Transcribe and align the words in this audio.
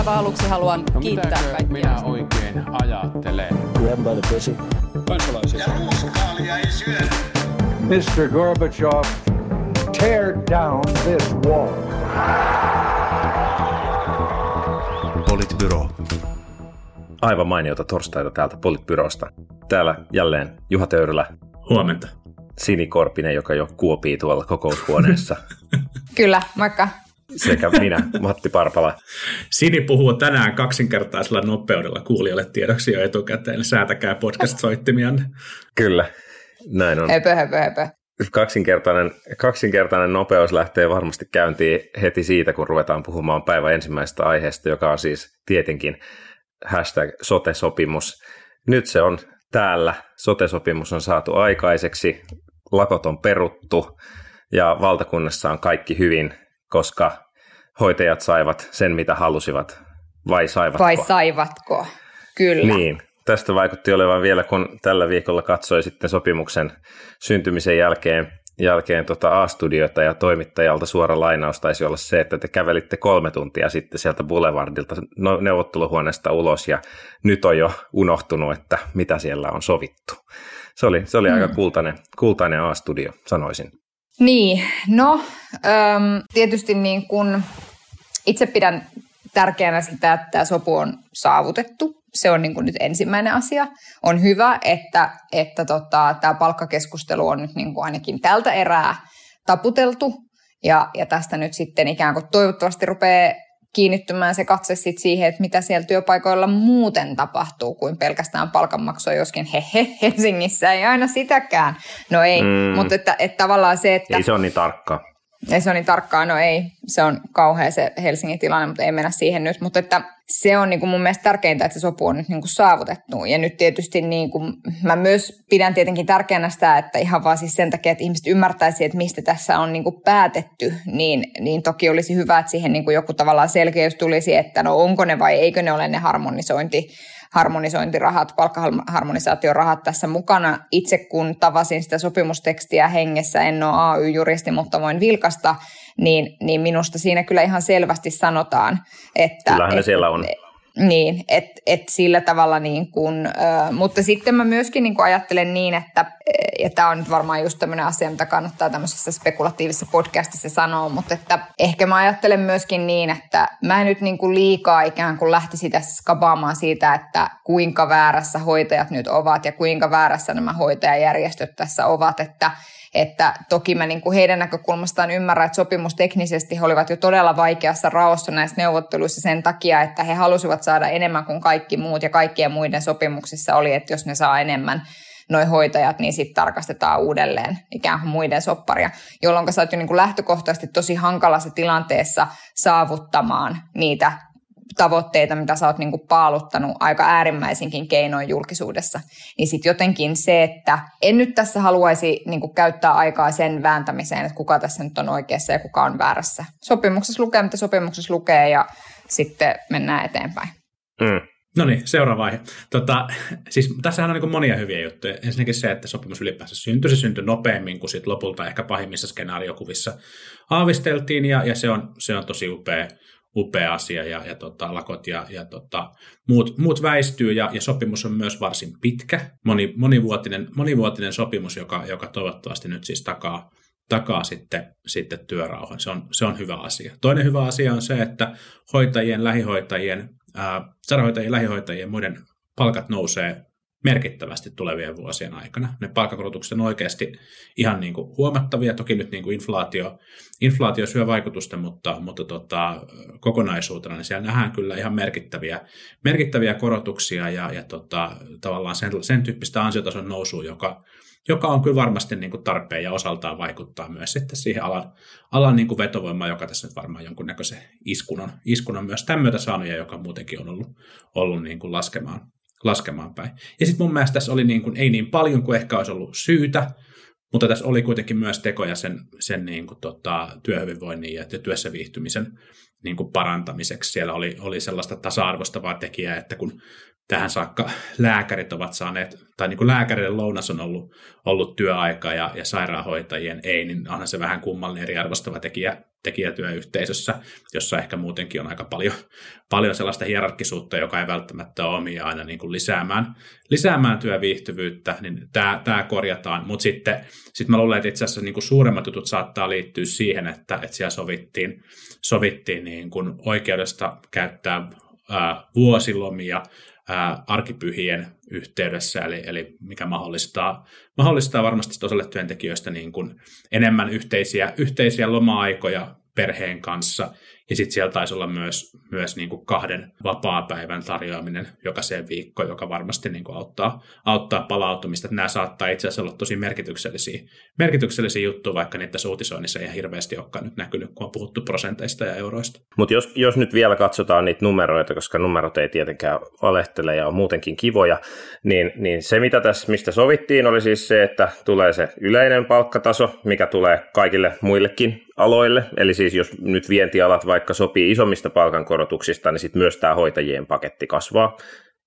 aivan 0.00 0.14
aluksi 0.18 0.48
haluan 0.48 0.84
No 0.94 1.00
kiittää 1.00 1.30
kaikkia. 1.42 1.66
minä 1.72 2.00
oikein 2.04 2.64
ajattelen? 2.82 3.48
Grab 3.74 3.98
by 3.98 4.20
the 4.20 4.34
pussy. 4.34 4.56
kansalaisia. 5.08 5.60
Ja 5.60 5.66
ruuskaalia 5.78 6.58
ei 6.58 6.70
syödä. 6.70 7.06
Mr. 7.80 8.28
Gorbachev, 8.32 9.02
tear 9.98 10.34
down 10.50 10.80
this 11.04 11.34
wall. 11.46 11.68
Politbyro. 15.28 15.88
Aivan 17.22 17.46
mainiota 17.46 17.84
torstaita 17.84 18.30
täältä 18.30 18.56
Politbyrosta. 18.56 19.26
Täällä 19.68 19.94
jälleen 20.12 20.56
Juha 20.70 20.86
Töyrylä, 20.86 21.26
Huomenta. 21.70 22.08
Sini 22.58 22.86
Korpinen, 22.86 23.34
joka 23.34 23.54
jo 23.54 23.68
kuopii 23.76 24.16
tuolla 24.18 24.44
kokoushuoneessa, 24.44 25.36
Kyllä, 26.16 26.42
moikka. 26.56 26.88
Sekä 27.36 27.70
minä, 27.70 28.02
Matti 28.20 28.48
Parpala. 28.48 28.96
Sini 29.50 29.80
puhuu 29.80 30.14
tänään 30.14 30.54
kaksinkertaisella 30.54 31.40
nopeudella 31.40 32.00
kuulijoille 32.00 32.44
tiedoksi 32.52 32.92
jo 32.92 33.02
etukäteen. 33.02 33.64
Säätäkää 33.64 34.14
podcast-soittimianne. 34.14 35.22
Kyllä, 35.74 36.10
näin 36.72 37.00
on. 37.00 37.10
Höpö, 37.10 37.34
höpö, 37.34 37.56
höpö. 37.56 37.88
Kaksinkertainen, 38.32 39.10
kaksinkertainen 39.38 40.12
nopeus 40.12 40.52
lähtee 40.52 40.88
varmasti 40.88 41.24
käyntiin 41.32 41.80
heti 42.02 42.22
siitä, 42.22 42.52
kun 42.52 42.68
ruvetaan 42.68 43.02
puhumaan 43.02 43.42
päivän 43.42 43.74
ensimmäisestä 43.74 44.22
aiheesta, 44.22 44.68
joka 44.68 44.92
on 44.92 44.98
siis 44.98 45.38
tietenkin 45.46 45.96
hashtag 46.64 47.10
sote-sopimus. 47.22 48.22
Nyt 48.66 48.86
se 48.86 49.02
on 49.02 49.18
täällä, 49.52 49.94
sote-sopimus 50.16 50.92
on 50.92 51.00
saatu 51.00 51.34
aikaiseksi, 51.34 52.22
lakot 52.72 53.06
on 53.06 53.18
peruttu 53.18 54.00
ja 54.52 54.76
valtakunnassa 54.80 55.50
on 55.50 55.60
kaikki 55.60 55.98
hyvin, 55.98 56.34
koska 56.68 57.29
hoitajat 57.80 58.20
saivat 58.20 58.68
sen, 58.70 58.92
mitä 58.92 59.14
halusivat, 59.14 59.80
vai 60.28 60.48
saivatko? 60.48 60.84
Vai 60.84 60.96
saivatko? 60.96 61.86
Kyllä. 62.36 62.74
Niin, 62.74 63.02
tästä 63.24 63.54
vaikutti 63.54 63.92
olevan 63.92 64.22
vielä, 64.22 64.44
kun 64.44 64.78
tällä 64.82 65.08
viikolla 65.08 65.42
katsoi 65.42 65.82
sitten 65.82 66.10
sopimuksen 66.10 66.72
syntymisen 67.18 67.78
jälkeen, 67.78 68.32
jälkeen 68.58 69.04
tota 69.04 69.42
A-studiota 69.42 70.02
ja 70.02 70.14
toimittajalta 70.14 70.86
suora 70.86 71.20
lainaus 71.20 71.60
taisi 71.60 71.84
olla 71.84 71.96
se, 71.96 72.20
että 72.20 72.38
te 72.38 72.48
kävelitte 72.48 72.96
kolme 72.96 73.30
tuntia 73.30 73.68
sitten 73.68 73.98
sieltä 73.98 74.24
Boulevardilta 74.24 74.96
no- 75.16 75.40
neuvotteluhuoneesta 75.40 76.32
ulos 76.32 76.68
ja 76.68 76.78
nyt 77.24 77.44
on 77.44 77.58
jo 77.58 77.72
unohtunut, 77.92 78.52
että 78.52 78.78
mitä 78.94 79.18
siellä 79.18 79.50
on 79.50 79.62
sovittu. 79.62 80.14
Se 80.74 80.86
oli, 80.86 81.06
se 81.06 81.18
oli 81.18 81.28
mm. 81.28 81.34
aika 81.34 81.48
kultainen, 81.48 81.94
kultainen 82.18 82.60
A-studio, 82.60 83.12
sanoisin. 83.26 83.70
Niin, 84.18 84.64
no 84.88 85.24
äm, 85.54 86.22
tietysti 86.34 86.74
niin 86.74 87.08
kun 87.08 87.42
itse 88.26 88.46
pidän 88.46 88.86
tärkeänä 89.34 89.80
sitä, 89.80 90.12
että 90.12 90.26
tämä 90.30 90.44
sopu 90.44 90.76
on 90.76 90.98
saavutettu. 91.14 91.94
Se 92.14 92.30
on 92.30 92.42
niin 92.42 92.54
kun 92.54 92.64
nyt 92.64 92.76
ensimmäinen 92.80 93.34
asia. 93.34 93.66
On 94.02 94.22
hyvä, 94.22 94.58
että, 94.64 95.10
että 95.32 95.64
tota, 95.64 96.14
tämä 96.20 96.34
palkkakeskustelu 96.34 97.28
on 97.28 97.42
nyt 97.42 97.54
niin 97.54 97.74
kuin 97.74 97.84
ainakin 97.84 98.20
tältä 98.20 98.52
erää 98.52 98.96
taputeltu. 99.46 100.14
Ja, 100.64 100.88
ja 100.94 101.06
tästä 101.06 101.36
nyt 101.36 101.54
sitten 101.54 101.88
ikään 101.88 102.14
kuin 102.14 102.26
toivottavasti 102.32 102.86
rupeaa 102.86 103.34
kiinnittymään 103.74 104.34
se 104.34 104.44
katse 104.44 104.74
sit 104.74 104.98
siihen, 104.98 105.28
että 105.28 105.40
mitä 105.40 105.60
siellä 105.60 105.86
työpaikoilla 105.86 106.46
muuten 106.46 107.16
tapahtuu 107.16 107.74
kuin 107.74 107.96
pelkästään 107.96 108.50
palkanmaksua, 108.50 109.12
joskin 109.12 109.46
he, 109.46 109.64
he 109.74 109.86
Helsingissä 110.02 110.72
ei 110.72 110.84
aina 110.84 111.06
sitäkään. 111.06 111.76
No 112.10 112.22
ei, 112.22 112.42
Mm. 112.42 112.48
mutta 112.76 112.94
että, 112.94 113.16
että 113.18 113.36
tavallaan 113.36 113.78
se, 113.78 113.94
että... 113.94 114.16
Ei 114.16 114.22
se 114.22 114.32
ole 114.32 114.40
niin 114.40 114.52
tarkkaa. 114.52 115.00
Ei 115.52 115.60
se 115.60 115.70
on 115.70 115.74
niin 115.74 115.84
tarkkaa, 115.84 116.24
no 116.26 116.36
ei, 116.36 116.62
se 116.86 117.02
on 117.02 117.20
kauhea 117.32 117.70
se 117.70 117.92
Helsingin 118.02 118.38
tilanne, 118.38 118.66
mutta 118.66 118.82
ei 118.82 118.92
mennä 118.92 119.10
siihen 119.10 119.44
nyt. 119.44 119.60
Mutta 119.60 119.78
että 119.78 120.02
se 120.30 120.58
on 120.58 120.70
niin 120.70 120.80
kuin 120.80 120.90
mun 120.90 121.00
mielestä 121.00 121.22
tärkeintä, 121.22 121.64
että 121.64 121.74
se 121.74 121.80
sopu 121.80 122.06
on 122.06 122.16
nyt 122.16 122.28
niin 122.28 122.40
kuin 122.40 122.48
saavutettu. 122.48 123.24
Ja 123.24 123.38
nyt 123.38 123.56
tietysti 123.56 124.00
niin 124.00 124.30
kuin, 124.30 124.52
mä 124.82 124.96
myös 124.96 125.44
pidän 125.50 125.74
tietenkin 125.74 126.06
tärkeänä 126.06 126.48
sitä, 126.50 126.78
että 126.78 126.98
ihan 126.98 127.24
vaan 127.24 127.38
siis 127.38 127.54
sen 127.54 127.70
takia, 127.70 127.92
että 127.92 128.04
ihmiset 128.04 128.26
ymmärtäisi, 128.26 128.84
että 128.84 128.96
mistä 128.96 129.22
tässä 129.22 129.58
on 129.58 129.72
niin 129.72 129.84
kuin 129.84 130.02
päätetty, 130.04 130.74
niin, 130.86 131.24
niin 131.40 131.62
toki 131.62 131.88
olisi 131.88 132.14
hyvä, 132.14 132.38
että 132.38 132.50
siihen 132.50 132.72
niin 132.72 132.84
kuin 132.84 132.94
joku 132.94 133.12
tavallaan 133.12 133.48
selkeys 133.48 133.94
tulisi, 133.94 134.36
että 134.36 134.62
no 134.62 134.76
onko 134.76 135.04
ne 135.04 135.18
vai 135.18 135.34
eikö 135.34 135.62
ne 135.62 135.72
ole 135.72 135.88
ne 135.88 135.98
harmonisointi, 135.98 136.88
harmonisointirahat, 137.32 138.32
palkkaharmonisaatiorahat 138.36 139.82
tässä 139.82 140.06
mukana. 140.06 140.58
Itse 140.72 140.98
kun 140.98 141.36
tavasin 141.40 141.82
sitä 141.82 141.98
sopimustekstiä 141.98 142.88
hengessä, 142.88 143.40
en 143.40 143.62
ole 143.62 143.72
AY-juristi, 143.76 144.50
mutta 144.50 144.80
voin 144.80 145.00
vilkasta, 145.00 145.56
niin, 146.00 146.36
niin 146.40 146.60
minusta 146.60 146.98
siinä 146.98 147.24
kyllä 147.24 147.42
ihan 147.42 147.62
selvästi 147.62 148.10
sanotaan, 148.10 148.78
että... 149.16 149.52
Kyllähän 149.52 149.76
ne 149.76 149.82
siellä 149.82 150.10
on. 150.10 150.24
Niin, 150.78 151.24
että 151.28 151.62
et 151.66 151.88
sillä 151.88 152.20
tavalla 152.20 152.58
niin 152.58 152.90
kuin, 152.90 153.28
mutta 153.72 154.02
sitten 154.02 154.34
mä 154.34 154.44
myöskin 154.44 154.82
niin 154.82 154.94
kuin 154.94 155.04
ajattelen 155.04 155.54
niin, 155.54 155.74
että, 155.74 156.12
ja 156.58 156.70
tämä 156.70 156.88
on 156.88 156.98
nyt 156.98 157.10
varmaan 157.10 157.42
just 157.42 157.58
tämmöinen 157.58 157.86
asia, 157.86 158.10
mitä 158.10 158.26
kannattaa 158.26 158.70
tämmöisessä 158.70 159.12
spekulatiivisessa 159.12 159.86
podcastissa 159.92 160.48
sanoa, 160.48 160.88
mutta 160.88 161.14
että 161.14 161.38
ehkä 161.58 161.86
mä 161.86 161.96
ajattelen 161.96 162.40
myöskin 162.40 162.86
niin, 162.86 163.10
että 163.10 163.48
mä 163.64 163.80
en 163.80 163.86
nyt 163.86 164.00
niin 164.00 164.18
kuin 164.18 164.34
liikaa 164.34 164.82
ikään 164.82 165.18
kuin 165.18 165.30
lähtisi 165.30 165.70
tässä 165.70 165.96
skabaamaan 165.96 166.56
siitä, 166.56 166.94
että 166.94 167.30
kuinka 167.44 167.88
väärässä 167.88 168.38
hoitajat 168.38 168.90
nyt 168.90 169.08
ovat 169.08 169.44
ja 169.44 169.52
kuinka 169.52 169.90
väärässä 169.90 170.34
nämä 170.34 170.52
hoitajajärjestöt 170.52 171.56
tässä 171.56 171.86
ovat, 171.86 172.20
että 172.20 172.50
että 172.94 173.34
toki 173.48 173.74
mä 173.74 173.86
niin 173.86 174.00
kuin 174.00 174.14
heidän 174.14 174.38
näkökulmastaan 174.38 175.10
ymmärrän, 175.10 175.46
että 175.46 175.56
sopimusteknisesti 175.56 176.58
he 176.58 176.64
olivat 176.64 176.90
jo 176.90 176.96
todella 176.96 177.36
vaikeassa 177.36 177.90
raossa 177.90 178.32
näissä 178.32 178.56
neuvotteluissa 178.56 179.20
sen 179.20 179.42
takia, 179.42 179.82
että 179.82 180.04
he 180.04 180.14
halusivat 180.14 180.62
saada 180.62 180.88
enemmän 180.88 181.24
kuin 181.24 181.40
kaikki 181.40 181.76
muut 181.76 182.02
ja 182.02 182.10
kaikkien 182.10 182.52
muiden 182.52 182.82
sopimuksissa 182.82 183.56
oli, 183.56 183.74
että 183.74 183.92
jos 183.92 184.06
ne 184.06 184.14
saa 184.14 184.40
enemmän 184.40 184.82
noin 185.30 185.48
hoitajat, 185.48 185.98
niin 185.98 186.12
sitten 186.12 186.34
tarkastetaan 186.34 187.00
uudelleen 187.00 187.58
ikään 187.70 188.00
kuin 188.00 188.10
muiden 188.10 188.42
sopparia, 188.42 188.90
jolloin 189.22 189.52
sä 189.52 189.62
oot 189.62 189.72
jo 189.72 189.78
niin 189.78 189.88
kuin 189.88 189.96
lähtökohtaisesti 189.96 190.66
tosi 190.66 190.94
hankalassa 190.94 191.50
tilanteessa 191.50 192.26
saavuttamaan 192.56 193.62
niitä 193.74 194.12
tavoitteita, 194.76 195.36
mitä 195.36 195.56
sä 195.56 195.66
oot 195.66 195.78
niinku 195.78 195.98
paaluttanut 196.08 196.76
aika 196.80 197.04
äärimmäisinkin 197.04 197.88
keinoin 197.88 198.28
julkisuudessa. 198.28 199.00
Niin 199.38 199.48
sitten 199.48 199.70
jotenkin 199.70 200.16
se, 200.16 200.42
että 200.42 200.78
en 201.02 201.18
nyt 201.18 201.34
tässä 201.34 201.60
haluaisi 201.60 202.20
niinku 202.26 202.48
käyttää 202.48 202.92
aikaa 202.92 203.30
sen 203.30 203.62
vääntämiseen, 203.62 204.24
että 204.24 204.36
kuka 204.36 204.58
tässä 204.58 204.84
nyt 204.84 204.98
on 204.98 205.08
oikeassa 205.08 205.52
ja 205.52 205.58
kuka 205.58 205.82
on 205.82 205.98
väärässä. 205.98 206.44
Sopimuksessa 206.64 207.22
lukee, 207.22 207.42
mitä 207.42 207.56
sopimuksessa 207.56 208.14
lukee 208.14 208.48
ja 208.48 208.66
sitten 209.08 209.54
mennään 209.70 210.04
eteenpäin. 210.04 210.48
Mm. 211.00 211.20
No 211.56 211.64
niin, 211.64 211.86
seuraava 211.86 212.24
aihe. 212.24 212.40
Tota, 212.70 213.08
siis 213.50 213.74
tässähän 213.82 214.10
on 214.10 214.20
niin 214.20 214.30
monia 214.30 214.56
hyviä 214.56 214.80
juttuja. 214.80 215.14
Ensinnäkin 215.14 215.54
se, 215.54 215.70
että 215.70 215.88
sopimus 215.88 216.20
ylipäänsä 216.20 216.54
syntyi. 216.54 216.90
Se 216.90 216.96
syntyi 216.96 217.24
nopeammin 217.24 217.80
kuin 217.80 217.90
sit 217.90 218.06
lopulta 218.06 218.46
ehkä 218.46 218.62
pahimmissa 218.62 219.06
skenaariokuvissa 219.06 219.92
aavisteltiin, 220.50 221.24
ja, 221.24 221.44
ja 221.44 221.54
se, 221.54 221.70
on, 221.70 221.94
se 221.98 222.16
on 222.16 222.26
tosi 222.26 222.48
upea, 222.48 222.88
upea 223.36 223.74
asia, 223.74 224.04
ja, 224.04 224.26
ja 224.26 224.34
tota, 224.34 224.74
lakot 224.74 225.06
ja, 225.06 225.26
ja 225.30 225.44
tota, 225.44 225.90
muut, 226.28 226.58
muut 226.58 226.82
väistyy, 226.82 227.32
ja, 227.32 227.50
ja 227.52 227.60
sopimus 227.60 228.04
on 228.04 228.12
myös 228.12 228.40
varsin 228.40 228.72
pitkä, 228.80 229.30
moni, 229.44 229.74
monivuotinen, 229.76 230.48
monivuotinen 230.56 231.12
sopimus, 231.12 231.56
joka, 231.56 231.84
joka 231.86 232.06
toivottavasti 232.06 232.68
nyt 232.68 232.84
siis 232.84 233.02
takaa, 233.02 233.50
takaa 233.88 234.24
sitten, 234.24 234.74
sitten 234.86 235.26
työrauhan. 235.26 235.80
Se 235.80 235.90
on, 235.90 236.08
se 236.12 236.24
on 236.24 236.38
hyvä 236.38 236.56
asia. 236.56 236.96
Toinen 237.00 237.24
hyvä 237.24 237.42
asia 237.44 237.72
on 237.72 237.82
se, 237.82 238.02
että 238.02 238.36
hoitajien, 238.72 239.24
lähihoitajien, 239.24 240.08
ää, 240.34 240.72
sairaanhoitajien, 240.82 241.32
lähihoitajien 241.32 241.90
muiden 241.90 242.16
palkat 242.56 242.88
nousee 242.88 243.49
merkittävästi 243.84 244.50
tulevien 244.56 244.96
vuosien 244.96 245.34
aikana. 245.34 245.74
Ne 245.80 245.88
palkankorotukset 245.88 246.52
on 246.52 246.60
oikeasti 246.60 247.12
ihan 247.56 247.80
niin 247.80 247.94
kuin 247.94 248.16
huomattavia. 248.16 248.74
Toki 248.74 248.94
nyt 248.94 249.10
niin 249.10 249.24
kuin 249.24 249.34
inflaatio, 249.34 249.98
inflaatio 250.40 250.86
syö 250.86 251.06
vaikutusta, 251.06 251.56
mutta, 251.56 252.00
mutta 252.00 252.24
tota, 252.24 252.86
kokonaisuutena 253.20 253.96
niin 253.96 254.04
siellä 254.04 254.26
nähdään 254.26 254.52
kyllä 254.52 254.76
ihan 254.76 254.94
merkittäviä, 254.94 255.60
merkittäviä 256.04 256.54
korotuksia 256.54 257.30
ja, 257.30 257.52
ja 257.52 257.64
tota, 257.64 258.16
tavallaan 258.40 258.76
sen, 258.76 259.04
sen 259.04 259.22
tyyppistä 259.22 259.64
ansiotason 259.64 260.08
nousua, 260.08 260.44
joka, 260.44 260.84
joka 261.28 261.48
on 261.48 261.62
kyllä 261.62 261.76
varmasti 261.76 262.16
niin 262.16 262.30
kuin 262.30 262.44
tarpeen 262.44 262.82
ja 262.82 262.92
osaltaan 262.92 263.38
vaikuttaa 263.38 263.88
myös 263.88 264.12
sitten 264.12 264.36
siihen 264.36 264.62
alan, 264.62 264.92
alan 265.32 265.56
niin 265.56 265.68
kuin 265.68 265.78
vetovoimaan, 265.78 266.30
joka 266.30 266.46
tässä 266.46 266.66
nyt 266.66 266.76
varmaan 266.76 267.04
jonkunnäköisen 267.04 267.62
iskun 267.84 268.20
on, 268.20 268.30
iskun 268.44 268.76
on 268.76 268.86
myös 268.86 269.04
tämän 269.04 269.22
myötä 269.22 269.38
saanut 269.38 269.68
ja 269.68 269.76
joka 269.76 269.98
muutenkin 269.98 270.40
on 270.40 270.48
ollut, 270.48 270.68
ollut 271.14 271.42
niin 271.42 271.58
kuin 271.58 271.72
laskemaan, 271.72 272.20
laskemaan 272.64 273.14
päin. 273.14 273.30
Ja 273.60 273.66
sitten 273.66 273.84
mun 273.84 273.92
mielestä 273.92 274.14
tässä 274.14 274.32
oli 274.32 274.44
niin 274.44 274.62
kuin, 274.62 274.76
ei 274.76 274.90
niin 274.90 275.10
paljon 275.10 275.42
kuin 275.42 275.60
ehkä 275.60 275.78
olisi 275.78 275.92
ollut 275.92 276.16
syytä, 276.16 276.70
mutta 277.32 277.48
tässä 277.48 277.66
oli 277.66 277.82
kuitenkin 277.82 278.16
myös 278.16 278.38
tekoja 278.38 278.74
sen, 278.74 279.00
sen 279.20 279.44
niin 279.44 279.66
kuin 279.66 279.80
tota, 279.80 280.28
työhyvinvoinnin 280.42 281.14
ja 281.14 281.24
työssä 281.24 281.72
viihtymisen 281.72 282.26
niin 282.84 282.96
kuin 282.96 283.12
parantamiseksi. 283.12 283.92
Siellä 283.92 284.12
oli, 284.12 284.36
oli 284.40 284.60
sellaista 284.60 284.96
tasa-arvostavaa 284.96 285.74
tekijää, 285.74 286.16
että 286.16 286.36
kun 286.36 286.60
tähän 287.08 287.30
saakka 287.30 287.70
lääkärit 287.98 288.52
ovat 288.52 288.72
saaneet, 288.72 289.18
tai 289.36 289.48
niin 289.48 289.58
kuin 289.58 289.68
lääkärille 289.68 290.10
lounas 290.10 290.50
on 290.50 290.60
ollut, 290.60 290.94
ollut 291.24 291.56
työaika 291.56 292.12
ja, 292.12 292.30
ja 292.34 292.44
sairaanhoitajien 292.44 293.40
ei, 293.42 293.64
niin 293.64 293.90
onhan 293.90 294.08
se 294.08 294.18
vähän 294.18 294.40
kummallinen 294.40 294.82
eriarvostava 294.82 295.40
tekijä, 295.40 295.82
tekijätyöyhteisössä, 296.02 297.14
jossa 297.54 297.78
ehkä 297.78 297.96
muutenkin 297.96 298.40
on 298.40 298.46
aika 298.46 298.64
paljon, 298.64 298.94
paljon 299.50 299.74
sellaista 299.74 300.04
hierarkisuutta, 300.04 300.76
joka 300.76 301.00
ei 301.00 301.06
välttämättä 301.06 301.66
ole 301.66 301.76
omia 301.76 302.04
aina 302.04 302.24
niin 302.24 302.38
kuin 302.38 302.52
lisäämään, 302.52 303.14
lisäämään 303.50 303.98
työviihtyvyyttä, 303.98 304.96
niin 305.00 305.28
tämä, 305.32 305.60
tämä 305.64 305.82
korjataan. 305.82 306.46
Mutta 306.46 306.62
sitten 306.62 307.04
sit 307.34 307.48
mä 307.48 307.58
luulen, 307.58 307.76
että 307.76 307.88
itse 307.88 308.04
asiassa 308.04 308.20
niin 308.20 308.34
kuin 308.34 308.44
suuremmat 308.44 308.86
jutut 308.86 309.06
saattaa 309.06 309.48
liittyä 309.48 309.84
siihen, 309.84 310.26
että, 310.26 310.54
että 310.54 310.76
siellä 310.76 310.90
sovittiin, 310.90 311.62
sovittiin 312.02 312.64
niin 312.64 312.90
kuin 312.90 313.14
oikeudesta 313.18 313.96
käyttää 314.10 314.70
ää, 315.10 315.44
vuosilomia 315.54 316.42
arkipyhien 317.26 318.06
yhteydessä, 318.30 319.00
eli, 319.00 319.22
eli 319.26 319.56
mikä 319.60 319.86
mahdollistaa, 319.86 320.66
mahdollistaa 320.96 321.42
varmasti 321.42 321.86
osalle 321.86 322.06
työntekijöistä 322.06 322.70
niin 322.70 322.92
kuin 322.92 323.20
enemmän 323.52 323.90
yhteisiä, 323.90 324.52
yhteisiä 324.56 325.12
loma-aikoja 325.12 325.94
perheen 326.14 326.60
kanssa, 326.60 327.14
ja 327.50 327.56
sitten 327.56 327.72
siellä 327.72 327.92
taisi 327.92 328.14
olla 328.14 328.26
myös, 328.26 328.76
myös 328.90 329.16
niin 329.16 329.28
kuin 329.28 329.46
kahden 329.46 329.92
vapaa-päivän 330.04 330.84
tarjoaminen 330.84 331.48
jokaiseen 331.64 332.08
viikko, 332.08 332.42
joka 332.42 332.68
varmasti 332.68 333.08
niin 333.08 333.24
kuin 333.24 333.36
auttaa, 333.36 333.82
auttaa 334.04 334.42
palautumista. 334.42 335.08
Nämä 335.10 335.28
saattaa 335.28 335.68
itse 335.68 335.88
asiassa 335.88 336.02
olla 336.02 336.12
tosi 336.12 336.36
merkityksellisiä, 336.36 337.20
merkityksellisiä 337.58 338.22
juttuja, 338.22 338.54
vaikka 338.54 338.78
niitä 338.78 338.98
uutisoinnissa 339.08 339.58
ei 339.58 339.64
ihan 339.64 339.74
hirveästi 339.74 340.16
olekaan 340.16 340.44
nyt 340.44 340.56
näkynyt, 340.56 340.90
kun 340.94 341.06
on 341.06 341.12
puhuttu 341.12 341.40
prosenteista 341.42 342.04
ja 342.04 342.14
euroista. 342.14 342.60
Mutta 342.76 342.94
jos, 342.94 343.12
jos 343.14 343.36
nyt 343.36 343.54
vielä 343.54 343.76
katsotaan 343.76 344.24
niitä 344.24 344.44
numeroita, 344.44 344.94
koska 344.94 345.18
numerot 345.18 345.58
ei 345.58 345.68
tietenkään 345.68 346.20
valehtele 346.42 346.96
ja 346.96 347.06
on 347.06 347.14
muutenkin 347.14 347.56
kivoja, 347.56 348.00
niin, 348.42 348.72
niin 348.76 349.02
se 349.02 349.20
mitä 349.20 349.40
tässä, 349.40 349.70
mistä 349.70 349.92
sovittiin, 349.92 350.46
oli 350.46 350.60
siis 350.60 350.88
se, 350.88 351.02
että 351.02 351.28
tulee 351.44 351.72
se 351.72 351.88
yleinen 352.00 352.44
palkkataso, 352.44 353.20
mikä 353.24 353.46
tulee 353.46 353.82
kaikille 353.94 354.38
muillekin 354.40 355.02
aloille. 355.20 355.64
Eli 355.76 355.94
siis 355.94 356.14
jos 356.14 356.38
nyt 356.40 356.68
vientialat 356.68 357.26
vaikka 357.26 357.54
sopii 357.54 357.90
isommista 357.90 358.30
palkankorotuksista, 358.30 359.32
niin 359.32 359.40
sitten 359.40 359.62
myös 359.62 359.76
tämä 359.76 359.94
hoitajien 359.94 360.46
paketti 360.46 360.86
kasvaa, 360.86 361.36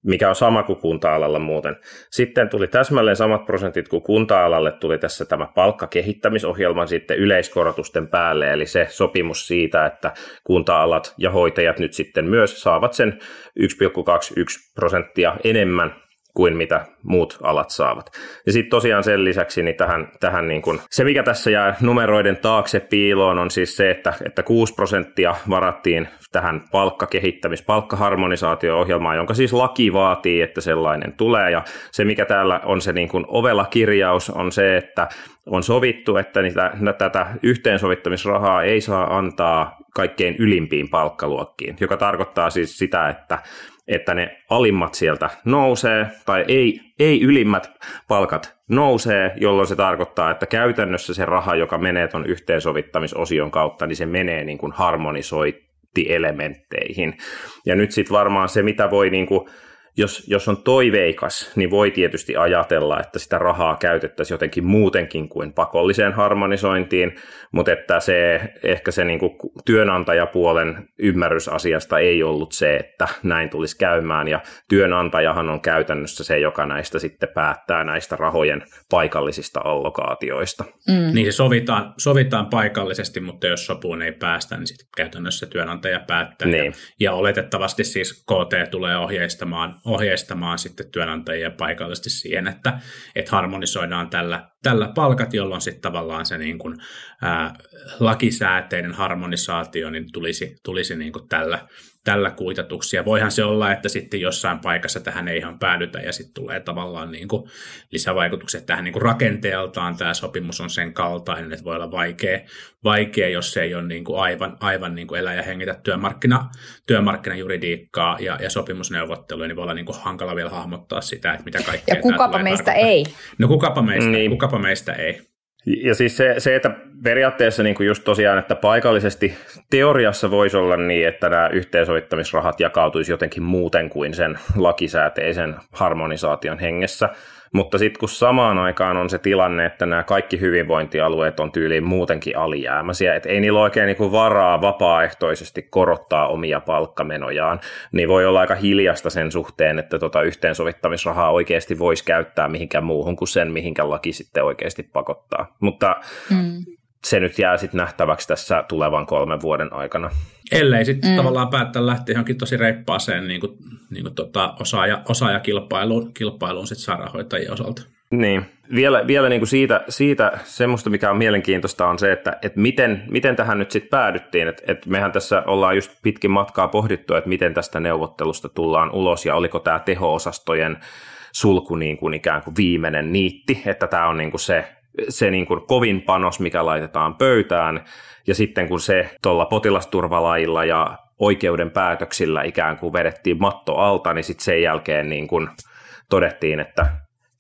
mikä 0.04 0.30
on 0.30 0.36
sama 0.36 0.64
kuin 0.64 0.80
kunta-alalla 0.80 1.40
muuten. 1.40 1.76
Sitten 2.12 2.50
tuli 2.50 2.68
täsmälleen 2.68 3.16
samat 3.16 3.46
prosentit 3.46 3.88
kuin 3.88 4.04
kunta-alalle 4.04 4.72
tuli 4.72 4.98
tässä 4.98 5.26
tämä 5.26 5.48
palkkakehittämisohjelma 5.56 6.86
sitten 6.86 7.18
yleiskorotusten 7.18 8.08
päälle, 8.08 8.54
eli 8.54 8.66
se 8.66 8.88
sopimus 8.90 9.48
siitä, 9.48 9.86
että 9.86 10.12
kunta-alat 10.44 11.14
ja 11.18 11.32
hoitajat 11.32 11.80
nyt 11.80 11.94
sitten 11.94 12.26
myös 12.26 12.62
saavat 12.62 12.94
sen 12.94 13.20
1,21 13.60 14.74
prosenttia 14.76 15.36
enemmän 15.44 16.04
kuin 16.34 16.58
mitä 16.58 16.86
muut 17.04 17.38
alat 17.42 17.70
saavat. 17.70 18.12
Ja 18.46 18.52
sitten 18.52 18.70
tosiaan 18.70 19.04
sen 19.04 19.26
lisäksi 19.26 19.64
niin 19.64 19.76
tähän, 19.76 20.12
tähän 20.20 20.48
niin 20.48 20.62
kun, 20.62 20.80
se, 20.90 21.04
mikä 21.04 21.24
tässä 21.24 21.52
jää 21.52 21.76
numeroiden 21.82 22.38
taakse 22.38 22.80
piiloon, 22.80 23.40
on 23.40 23.52
siis 23.52 23.76
se, 23.76 23.92
että, 23.92 24.14
että 24.26 24.44
6 24.44 24.74
prosenttia 24.74 25.36
varattiin 25.50 26.08
tähän 26.32 26.64
palkkakehittämis-, 26.72 27.66
palkkaharmonisaatio-ohjelmaan, 27.66 29.16
jonka 29.16 29.34
siis 29.34 29.54
laki 29.54 29.94
vaatii, 29.94 30.42
että 30.42 30.62
sellainen 30.62 31.14
tulee. 31.14 31.52
Ja 31.52 31.64
se, 31.92 32.06
mikä 32.06 32.26
täällä 32.26 32.60
on 32.64 32.82
se 32.82 32.94
niin 32.94 33.10
kun 33.10 33.26
ovela 33.28 33.66
kirjaus, 33.66 34.30
on 34.30 34.52
se, 34.52 34.78
että 34.78 35.08
on 35.46 35.64
sovittu, 35.64 36.18
että 36.18 36.42
niitä, 36.42 36.72
tätä 36.98 37.28
yhteensovittamisrahaa 37.44 38.64
ei 38.64 38.82
saa 38.82 39.18
antaa 39.18 39.78
kaikkein 39.96 40.36
ylimpiin 40.40 40.90
palkkaluokkiin, 40.90 41.76
joka 41.80 41.98
tarkoittaa 41.98 42.50
siis 42.50 42.78
sitä, 42.78 43.10
että 43.10 43.40
että 43.88 44.14
ne 44.14 44.38
alimmat 44.50 44.94
sieltä 44.94 45.30
nousee, 45.46 46.08
tai 46.26 46.46
ei, 46.48 46.80
ei 47.00 47.22
ylimmät 47.22 47.72
palkat 48.08 48.56
nousee, 48.70 49.34
jolloin 49.36 49.68
se 49.68 49.76
tarkoittaa, 49.76 50.32
että 50.32 50.46
käytännössä 50.46 51.14
se 51.14 51.26
raha, 51.26 51.56
joka 51.56 51.78
menee 51.78 52.08
tuon 52.08 52.26
yhteensovittamisosion 52.26 53.52
kautta, 53.52 53.88
niin 53.88 53.96
se 53.96 54.06
menee 54.06 54.44
niin 54.44 54.58
kuin 54.58 54.72
harmonisointielementteihin. 54.72 57.18
Ja 57.66 57.76
nyt 57.76 57.92
sitten 57.92 58.14
varmaan 58.14 58.50
se, 58.50 58.64
mitä 58.64 58.92
voi 58.92 59.10
niin 59.10 59.26
kuin 59.26 59.50
jos, 59.98 60.24
jos 60.28 60.48
on 60.48 60.64
toiveikas, 60.64 61.52
niin 61.56 61.70
voi 61.72 61.92
tietysti 61.92 62.36
ajatella, 62.36 63.00
että 63.00 63.20
sitä 63.20 63.38
rahaa 63.38 63.78
käytettäisiin 63.78 64.36
jotenkin 64.36 64.66
muutenkin 64.66 65.30
kuin 65.30 65.54
pakolliseen 65.54 66.14
harmonisointiin, 66.14 67.16
mutta 67.52 67.72
että 67.72 68.00
se 68.00 68.42
ehkä 68.64 68.92
se 68.92 69.06
niin 69.06 69.20
kuin 69.20 69.32
työnantajapuolen 69.66 70.88
ymmärrys 71.00 71.48
asiasta 71.48 72.00
ei 72.00 72.24
ollut 72.24 72.52
se, 72.52 72.76
että 72.76 73.08
näin 73.24 73.50
tulisi 73.50 73.78
käymään, 73.78 74.28
ja 74.28 74.40
työnantajahan 74.70 75.50
on 75.50 75.62
käytännössä 75.62 76.24
se, 76.24 76.40
joka 76.40 76.66
näistä 76.66 77.00
sitten 77.00 77.30
päättää 77.36 77.84
näistä 77.84 78.16
rahojen 78.16 78.64
paikallisista 78.90 79.62
allokaatioista. 79.64 80.64
Mm. 80.88 81.16
Niin 81.16 81.26
se 81.26 81.32
sovitaan, 81.32 81.94
sovitaan 81.98 82.46
paikallisesti, 82.46 83.20
mutta 83.20 83.48
jos 83.48 83.66
sopuun 83.66 84.02
ei 84.02 84.12
päästä, 84.12 84.58
niin 84.58 84.68
sitten 84.68 84.88
käytännössä 84.98 85.46
työnantaja 85.46 86.00
päättää. 86.00 86.48
Niin. 86.48 86.66
Ja, 86.66 86.72
ja 87.00 87.14
oletettavasti 87.14 87.84
siis 87.84 88.26
KT 88.26 88.72
tulee 88.72 88.98
ohjeistamaan 88.98 89.76
ohjeistamaan 89.86 90.60
sitten 90.60 90.92
työnantajia 90.92 91.52
paikallisesti 91.52 92.10
siihen, 92.10 92.48
että, 92.48 92.80
että 93.16 93.32
harmonisoidaan 93.32 94.10
tällä, 94.10 94.50
tällä 94.64 94.92
palkat, 94.96 95.34
jolloin 95.34 95.62
sitten 95.62 95.82
tavallaan 95.82 96.26
se 96.26 96.38
niin 96.38 96.60
kuin, 96.60 96.78
ää, 97.22 97.54
lakisääteinen 98.00 98.94
harmonisaatio 98.94 99.90
niin 99.90 100.12
tulisi, 100.12 100.56
tulisi 100.64 100.96
niin 100.96 101.14
kuin 101.14 101.28
tällä, 101.28 101.68
tällä 102.04 102.32
kuitatuksi. 102.32 102.96
Ja 102.96 103.06
voihan 103.06 103.32
se 103.32 103.44
olla, 103.44 103.72
että 103.72 103.90
sitten 103.90 104.22
jossain 104.22 104.60
paikassa 104.60 105.00
tähän 105.00 105.28
ei 105.28 105.38
ihan 105.38 105.60
päädytä 105.60 106.00
ja 106.00 106.14
sitten 106.14 106.34
tulee 106.34 106.60
tavallaan 106.60 107.12
niin 107.12 107.28
kuin 107.28 107.50
lisävaikutuksia 107.92 108.62
tähän 108.62 108.84
niin 108.84 108.94
kuin 108.94 109.02
rakenteeltaan. 109.02 109.98
Tämä 109.98 110.14
sopimus 110.14 110.62
on 110.62 110.70
sen 110.70 110.94
kaltainen, 110.94 111.54
että 111.54 111.66
voi 111.66 111.76
olla 111.76 111.92
vaikea, 111.92 112.40
vaikea 112.84 113.30
jos 113.30 113.54
se 113.54 113.62
ei 113.62 113.76
ole 113.76 113.84
niin 113.84 114.04
kuin 114.04 114.22
aivan, 114.22 114.58
aivan 114.60 114.96
niin 114.96 115.08
kuin 115.08 115.20
elä 115.20 115.34
ja 115.34 115.44
hengitä 115.44 115.74
työmarkkina, 115.84 116.50
työmarkkinajuridiikkaa 116.88 118.18
ja, 118.20 118.38
ja 118.42 118.50
sopimusneuvotteluja, 118.50 119.48
niin 119.48 119.56
voi 119.56 119.64
olla 119.64 119.74
niin 119.74 119.86
kuin 119.86 120.00
hankala 120.02 120.36
vielä 120.36 120.50
hahmottaa 120.50 121.02
sitä, 121.02 121.34
että 121.34 121.46
mitä 121.46 121.60
kaikkea 121.66 121.96
Ja 121.96 122.02
kukapa 122.02 122.40
meistä 122.40 122.66
tarkoittaa. 122.66 122.90
ei. 122.90 123.06
No 123.38 123.48
kukapa 123.48 123.82
meistä, 123.82 124.10
niin. 124.10 124.32
kukapa 124.32 124.60
meistä 124.60 124.94
ei. 124.94 125.33
Ja 125.66 125.96
siis 125.96 126.18
se, 126.18 126.36
se 126.38 126.56
että 126.56 126.72
periaatteessa 127.04 127.64
niin 127.64 127.76
kuin 127.76 127.88
just 127.88 128.04
tosiaan, 128.04 128.40
että 128.40 128.56
paikallisesti 128.56 129.34
teoriassa 129.70 130.32
voisi 130.32 130.58
olla 130.58 130.78
niin, 130.78 131.08
että 131.08 131.30
nämä 131.30 131.48
yhteensovittamisrahat 131.48 132.60
jakautuisi 132.60 133.12
jotenkin 133.12 133.44
muuten 133.44 133.90
kuin 133.90 134.14
sen 134.14 134.40
lakisääteisen 134.56 135.56
harmonisaation 135.72 136.60
hengessä, 136.60 137.10
mutta 137.54 137.78
sitten 137.78 138.00
kun 138.00 138.10
samaan 138.10 138.58
aikaan 138.58 138.98
on 138.98 139.10
se 139.10 139.18
tilanne, 139.18 139.66
että 139.66 139.86
nämä 139.86 140.04
kaikki 140.04 140.40
hyvinvointialueet 140.40 141.40
on 141.40 141.52
tyyliin 141.52 141.84
muutenkin 141.84 142.38
alijäämäisiä, 142.38 143.16
että 143.16 143.30
ei 143.30 143.40
niillä 143.40 143.60
oikein 143.60 143.86
niin 143.86 144.12
varaa 144.12 144.62
vapaaehtoisesti 144.62 145.62
korottaa 145.62 146.28
omia 146.28 146.60
palkkamenojaan, 146.60 147.60
niin 147.92 148.10
voi 148.10 148.26
olla 148.26 148.40
aika 148.40 148.56
hiljasta 148.56 149.10
sen 149.10 149.32
suhteen, 149.32 149.80
että 149.80 150.00
tota 150.00 150.22
yhteensovittamisrahaa 150.22 151.32
oikeasti 151.32 151.80
voisi 151.80 152.06
käyttää 152.06 152.48
mihinkään 152.48 152.84
muuhun 152.84 153.16
kuin 153.16 153.28
sen, 153.28 153.52
mihinkä 153.52 153.90
laki 153.90 154.14
sitten 154.14 154.44
oikeasti 154.44 154.84
pakottaa. 154.84 155.56
Mutta 155.60 155.96
mm 156.30 156.64
se 157.06 157.20
nyt 157.20 157.40
jää 157.40 157.58
sitten 157.58 157.78
nähtäväksi 157.78 158.28
tässä 158.28 158.64
tulevan 158.68 159.06
kolmen 159.06 159.42
vuoden 159.42 159.74
aikana. 159.74 160.10
Ellei 160.52 160.86
sitten 160.86 161.12
mm. 161.12 161.18
tavallaan 161.18 161.50
päättää 161.50 161.86
lähteä 161.86 162.14
johonkin 162.14 162.38
tosi 162.38 162.58
reippaaseen 162.58 163.28
niin 163.28 163.40
kuin, 163.40 163.58
niin 163.90 164.04
kuin 164.04 164.16
tota, 164.16 164.54
osaaja, 164.60 165.02
osaajakilpailuun 165.10 166.14
kilpailuun 166.14 166.68
sit 166.68 166.78
sairaanhoitajien 166.78 167.54
osalta. 167.54 167.82
Niin. 168.12 168.46
Vielä, 168.76 169.08
vielä 169.08 169.30
niin 169.30 169.40
kuin 169.40 169.48
siitä, 169.48 169.84
siitä 169.90 170.32
semmoista, 170.44 170.90
mikä 170.90 171.12
on 171.12 171.18
mielenkiintoista, 171.18 171.88
on 171.88 172.00
se, 172.00 172.12
että, 172.12 172.38
että 172.42 172.60
miten, 172.60 173.04
miten 173.10 173.36
tähän 173.36 173.60
nyt 173.60 173.72
sitten 173.72 173.90
päädyttiin. 173.90 174.48
Että, 174.48 174.64
että 174.68 174.90
mehän 174.90 175.12
tässä 175.12 175.44
ollaan 175.48 175.76
just 175.76 175.92
pitkin 176.04 176.32
matkaa 176.32 176.68
pohdittu, 176.68 177.16
että 177.16 177.30
miten 177.30 177.54
tästä 177.54 177.80
neuvottelusta 177.80 178.50
tullaan 178.50 178.92
ulos 178.92 179.26
ja 179.26 179.36
oliko 179.36 179.60
tämä 179.60 179.80
teho-osastojen 179.80 180.78
sulku 181.32 181.76
niin 181.76 181.98
kuin 181.98 182.14
ikään 182.14 182.42
kuin 182.44 182.56
viimeinen 182.58 183.12
niitti, 183.12 183.62
että 183.66 183.88
tämä 183.88 184.08
on 184.08 184.18
niin 184.18 184.32
kuin 184.32 184.42
se 184.42 184.66
se 185.10 185.32
niin 185.32 185.46
kuin 185.46 185.68
kovin 185.68 186.02
panos, 186.02 186.40
mikä 186.40 186.66
laitetaan 186.66 187.16
pöytään, 187.16 187.86
ja 188.28 188.36
sitten 188.36 188.68
kun 188.68 188.80
se 188.80 189.10
tuolla 189.22 189.46
potilasturvalailla 189.46 190.66
ja 190.66 190.98
oikeuden 191.20 191.72
päätöksillä 191.72 192.44
ikään 192.44 192.78
kuin 192.78 192.94
vedettiin 192.94 193.40
matto 193.40 193.76
alta, 193.76 194.14
niin 194.14 194.24
sitten 194.24 194.44
sen 194.44 194.62
jälkeen 194.62 195.10
niin 195.10 195.28
kuin 195.28 195.50
todettiin, 196.10 196.60
että, 196.60 196.88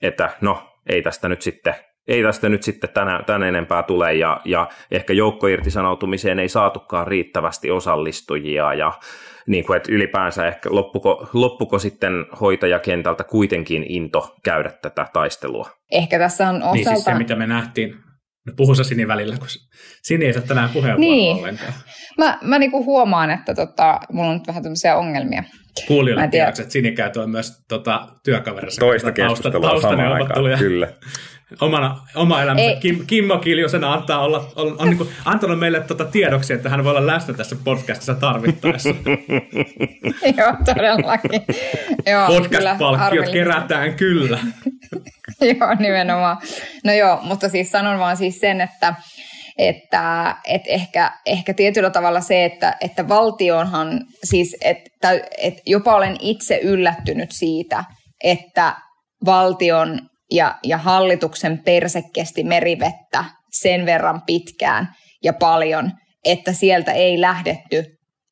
että 0.01 0.29
no 0.41 0.77
ei 0.89 1.01
tästä 1.01 1.29
nyt 1.29 1.41
sitten 1.41 1.75
ei 2.07 2.23
tästä 2.23 2.49
nyt 2.49 2.63
sitten 2.63 2.89
tänä, 2.93 3.23
tänä 3.25 3.47
enempää 3.47 3.83
tule 3.83 4.13
ja, 4.13 4.41
ja 4.45 4.69
ehkä 4.91 5.13
joukkoirtisanoutumiseen 5.13 6.39
ei 6.39 6.49
saatukaan 6.49 7.07
riittävästi 7.07 7.71
osallistujia 7.71 8.73
ja 8.73 8.93
niin 9.47 9.65
kuin, 9.65 9.77
että 9.77 9.91
ylipäänsä 9.91 10.47
ehkä 10.47 10.69
loppuko, 10.71 11.29
loppuko 11.33 11.79
sitten 11.79 12.13
hoitajakentältä 12.41 13.23
kuitenkin 13.23 13.83
into 13.87 14.35
käydä 14.43 14.71
tätä 14.81 15.07
taistelua? 15.13 15.69
Ehkä 15.91 16.19
tässä 16.19 16.49
on 16.49 16.55
osalta... 16.55 16.73
Niin 16.73 16.87
siis 16.87 17.03
se, 17.03 17.13
mitä 17.13 17.35
me 17.35 17.47
nähtiin, 17.47 17.95
No 18.47 18.53
puhu 18.57 18.75
sä 18.75 18.83
Sini 18.83 19.07
välillä, 19.07 19.37
kun 19.37 19.47
Sini 20.01 20.25
ei 20.25 20.33
saa 20.33 20.41
tänään 20.41 20.69
puheenvuoroa 20.69 21.15
Niin. 21.15 21.37
ollenkaan. 21.37 21.73
Mä, 22.17 22.37
mä 22.41 22.59
niinku 22.59 22.85
huomaan, 22.85 23.31
että 23.31 23.53
tota, 23.55 23.99
mulla 24.11 24.29
on 24.29 24.37
nyt 24.37 24.47
vähän 24.47 24.63
tämmöisiä 24.63 24.95
ongelmia. 24.95 25.43
Kuulijoille 25.87 26.27
tiedoksi, 26.27 26.61
että 26.61 26.71
Sini 26.71 26.91
käy 26.91 27.09
tuo 27.09 27.27
myös 27.27 27.51
tota, 27.69 28.07
työkaverissa. 28.25 28.79
Toista 28.79 29.11
tausta- 29.11 29.21
keskustelua 29.21 29.81
samaan 29.81 30.13
aikaan, 30.13 30.59
kyllä. 30.59 30.87
Omana, 31.61 31.99
oma 32.15 32.41
elämänsä. 32.41 32.79
Kim, 32.79 33.05
Kimmo 33.07 33.37
Kiljusena 33.37 33.93
antaa 33.93 34.19
olla, 34.19 34.51
on, 34.55 34.75
on 34.79 34.87
niin 34.87 34.97
kuin, 34.97 35.09
antanut 35.25 35.59
meille 35.59 35.79
tota 35.79 36.05
tiedoksi, 36.05 36.53
että 36.53 36.69
hän 36.69 36.83
voi 36.83 36.91
olla 36.91 37.07
läsnä 37.07 37.33
tässä 37.33 37.55
podcastissa 37.63 38.15
tarvittaessa. 38.15 38.89
Joo, 40.37 40.53
todellakin. 40.65 41.41
Joo, 42.05 42.27
kyllä, 42.27 42.39
Podcast-palkkiot 42.39 42.99
harmillista. 42.99 43.33
kerätään 43.33 43.93
kyllä. 43.93 44.39
joo, 45.59 45.75
nimenomaan. 45.79 46.37
No 46.83 46.93
joo, 46.93 47.19
mutta 47.23 47.49
siis 47.49 47.71
sanon 47.71 47.99
vaan 47.99 48.17
siis 48.17 48.39
sen, 48.39 48.61
että, 48.61 48.95
että, 49.57 50.35
että 50.47 50.69
ehkä, 50.69 51.11
ehkä 51.25 51.53
tietyllä 51.53 51.89
tavalla 51.89 52.21
se, 52.21 52.45
että, 52.45 52.77
että 52.81 53.07
valtionhan, 53.07 54.01
siis 54.23 54.55
että, 54.61 55.11
että 55.37 55.61
jopa 55.65 55.95
olen 55.95 56.17
itse 56.19 56.59
yllättynyt 56.63 57.31
siitä, 57.31 57.83
että 58.23 58.75
valtion 59.25 59.99
ja, 60.33 60.55
ja 60.63 60.77
hallituksen 60.77 61.59
perse 61.65 62.03
kesti 62.13 62.43
merivettä 62.43 63.25
sen 63.51 63.85
verran 63.85 64.21
pitkään 64.25 64.87
ja 65.23 65.33
paljon, 65.33 65.91
että 66.25 66.53
sieltä 66.53 66.91
ei 66.91 67.21
lähdetty 67.21 67.85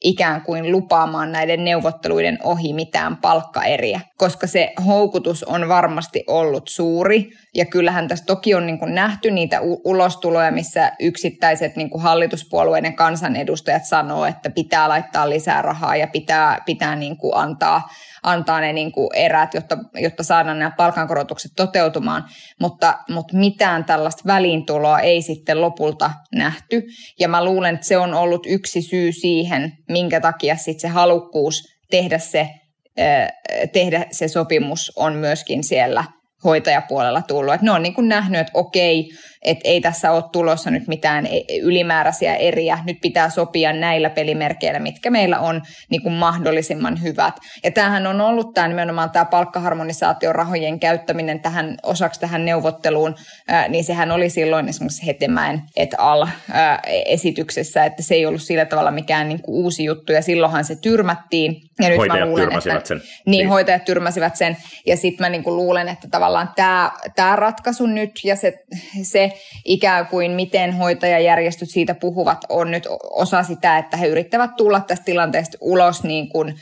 ikään 0.04 0.42
kuin 0.42 0.72
lupaamaan 0.72 1.32
näiden 1.32 1.64
neuvotteluiden 1.64 2.38
ohi 2.44 2.74
mitään 2.74 3.18
palkkaeriä, 3.18 4.02
koska 4.18 4.48
se 4.48 4.74
houkutus 4.86 5.44
on 5.44 5.68
varmasti 5.68 6.24
ollut 6.28 6.64
suuri. 6.68 7.30
Ja 7.56 7.66
kyllähän 7.66 8.08
tässä 8.08 8.26
toki 8.26 8.54
on 8.54 8.66
niin 8.66 8.80
kuin 8.80 8.96
nähty 8.96 9.32
niitä 9.32 9.62
u- 9.62 9.82
ulostuloja, 9.86 10.52
missä 10.52 10.92
yksittäiset 11.00 11.76
niin 11.76 11.90
kuin 11.90 12.02
hallituspuolueiden 12.02 12.96
kansanedustajat 12.96 13.86
sanoo, 13.86 14.26
että 14.26 14.50
pitää 14.50 14.90
laittaa 14.90 15.30
lisää 15.30 15.62
rahaa 15.62 15.96
ja 15.96 16.08
pitää, 16.08 16.58
pitää 16.66 16.96
niin 16.96 17.18
kuin 17.18 17.36
antaa, 17.36 17.90
antaa 18.24 18.62
ne 18.62 18.74
niin 18.74 18.92
kuin 18.92 19.10
erät, 19.16 19.54
jotta, 19.54 19.78
jotta 19.96 20.24
saadaan 20.24 20.60
nämä 20.60 20.72
palkankorotukset 20.78 21.52
toteutumaan. 21.56 22.24
Mutta, 22.60 23.00
mutta 23.10 23.38
mitään 23.38 23.86
tällaista 23.86 24.24
väliintuloa 24.26 25.00
ei 25.00 25.22
sitten 25.22 25.62
lopulta 25.62 26.12
nähty. 26.36 26.84
Ja 27.20 27.28
mä 27.28 27.46
luulen, 27.46 27.76
että 27.76 27.88
se 27.88 27.98
on 27.98 28.14
ollut 28.14 28.46
yksi 28.46 28.82
syy 28.82 29.12
siihen, 29.12 29.72
minkä 29.90 30.20
takia 30.20 30.56
sitten 30.56 30.80
se 30.80 30.88
halukkuus 30.88 31.64
tehdä 31.92 32.20
se, 32.20 32.50
tehdä 33.74 34.06
se 34.12 34.28
sopimus 34.28 34.92
on 34.96 35.14
myöskin 35.14 35.64
siellä 35.64 36.04
hoitajapuolella 36.44 37.22
tullut. 37.22 37.54
Et 37.54 37.62
ne 37.62 37.72
on 37.72 37.84
niin 37.84 37.94
kuin 37.94 38.10
nähnyt, 38.10 38.42
että 38.42 38.52
okei, 38.54 39.10
että 39.42 39.70
ei 39.70 39.82
tässä 39.82 40.12
ole 40.12 40.24
tulossa 40.32 40.72
nyt 40.72 40.88
mitään 40.88 41.26
e- 41.26 41.58
ylimääräisiä 41.62 42.36
eriä. 42.36 42.80
Nyt 42.86 42.98
pitää 43.02 43.30
sopia 43.30 43.74
näillä 43.74 44.10
pelimerkeillä, 44.10 44.80
mitkä 44.80 45.10
meillä 45.10 45.40
on 45.40 45.62
niin 45.90 46.02
kuin 46.02 46.14
mahdollisimman 46.14 47.02
hyvät. 47.02 47.36
Ja 47.64 47.72
tämähän 47.72 48.08
on 48.08 48.22
ollut 48.22 48.54
tämä 48.54 48.68
nimenomaan 48.68 49.12
tämä 49.12 49.26
palkkaharmonisaation 49.26 50.36
rahojen 50.36 50.80
käyttäminen 50.80 51.40
tähän 51.40 51.78
osaksi 51.84 52.20
tähän 52.20 52.46
neuvotteluun, 52.46 53.16
ää, 53.48 53.68
niin 53.68 53.84
sehän 53.84 54.12
oli 54.12 54.30
silloin 54.30 54.70
esimerkiksi 54.70 55.06
Hetemäen 55.08 55.62
et 55.78 55.96
al. 55.98 56.28
ää, 56.52 56.80
esityksessä, 57.06 57.86
että 57.86 58.04
se 58.04 58.16
ei 58.16 58.26
ollut 58.26 58.42
sillä 58.42 58.66
tavalla 58.66 58.92
mikään 58.92 59.28
niin 59.28 59.42
kuin 59.42 59.64
uusi 59.64 59.84
juttu, 59.84 60.12
ja 60.12 60.22
silloinhan 60.22 60.66
se 60.66 60.76
tyrmättiin. 60.76 61.56
Ja 61.84 61.90
nyt 61.90 61.98
Hoitajat 61.98 62.28
luulen, 62.28 62.44
tyrmäsivät 62.44 62.78
että, 62.78 62.88
sen. 62.88 63.02
Niin, 63.26 63.42
Siis. 63.42 63.50
hoitajat 63.50 63.86
tyrmäsivät 63.86 64.36
sen. 64.36 64.58
Ja 64.86 64.98
sitten 64.98 65.26
mä 65.26 65.30
niinku 65.30 65.56
luulen, 65.56 65.88
että 65.88 66.08
tavallaan 66.12 66.50
tämä 66.56 66.92
tää 67.16 67.36
ratkaisu 67.36 67.86
nyt 67.86 68.12
ja 68.24 68.36
se, 68.36 68.64
se 69.02 69.34
ikään 69.66 70.08
kuin 70.08 70.32
miten 70.32 70.74
hoitajajärjestöt 70.74 71.70
siitä 71.70 71.96
puhuvat 71.96 72.46
on 72.50 72.72
nyt 72.72 72.88
osa 73.10 73.44
sitä, 73.44 73.78
että 73.78 73.98
he 73.98 74.08
yrittävät 74.08 74.56
tulla 74.56 74.80
tästä 74.80 75.06
tilanteesta 75.06 75.58
ulos 75.62 76.04
niin 76.04 76.30
kuin 76.30 76.56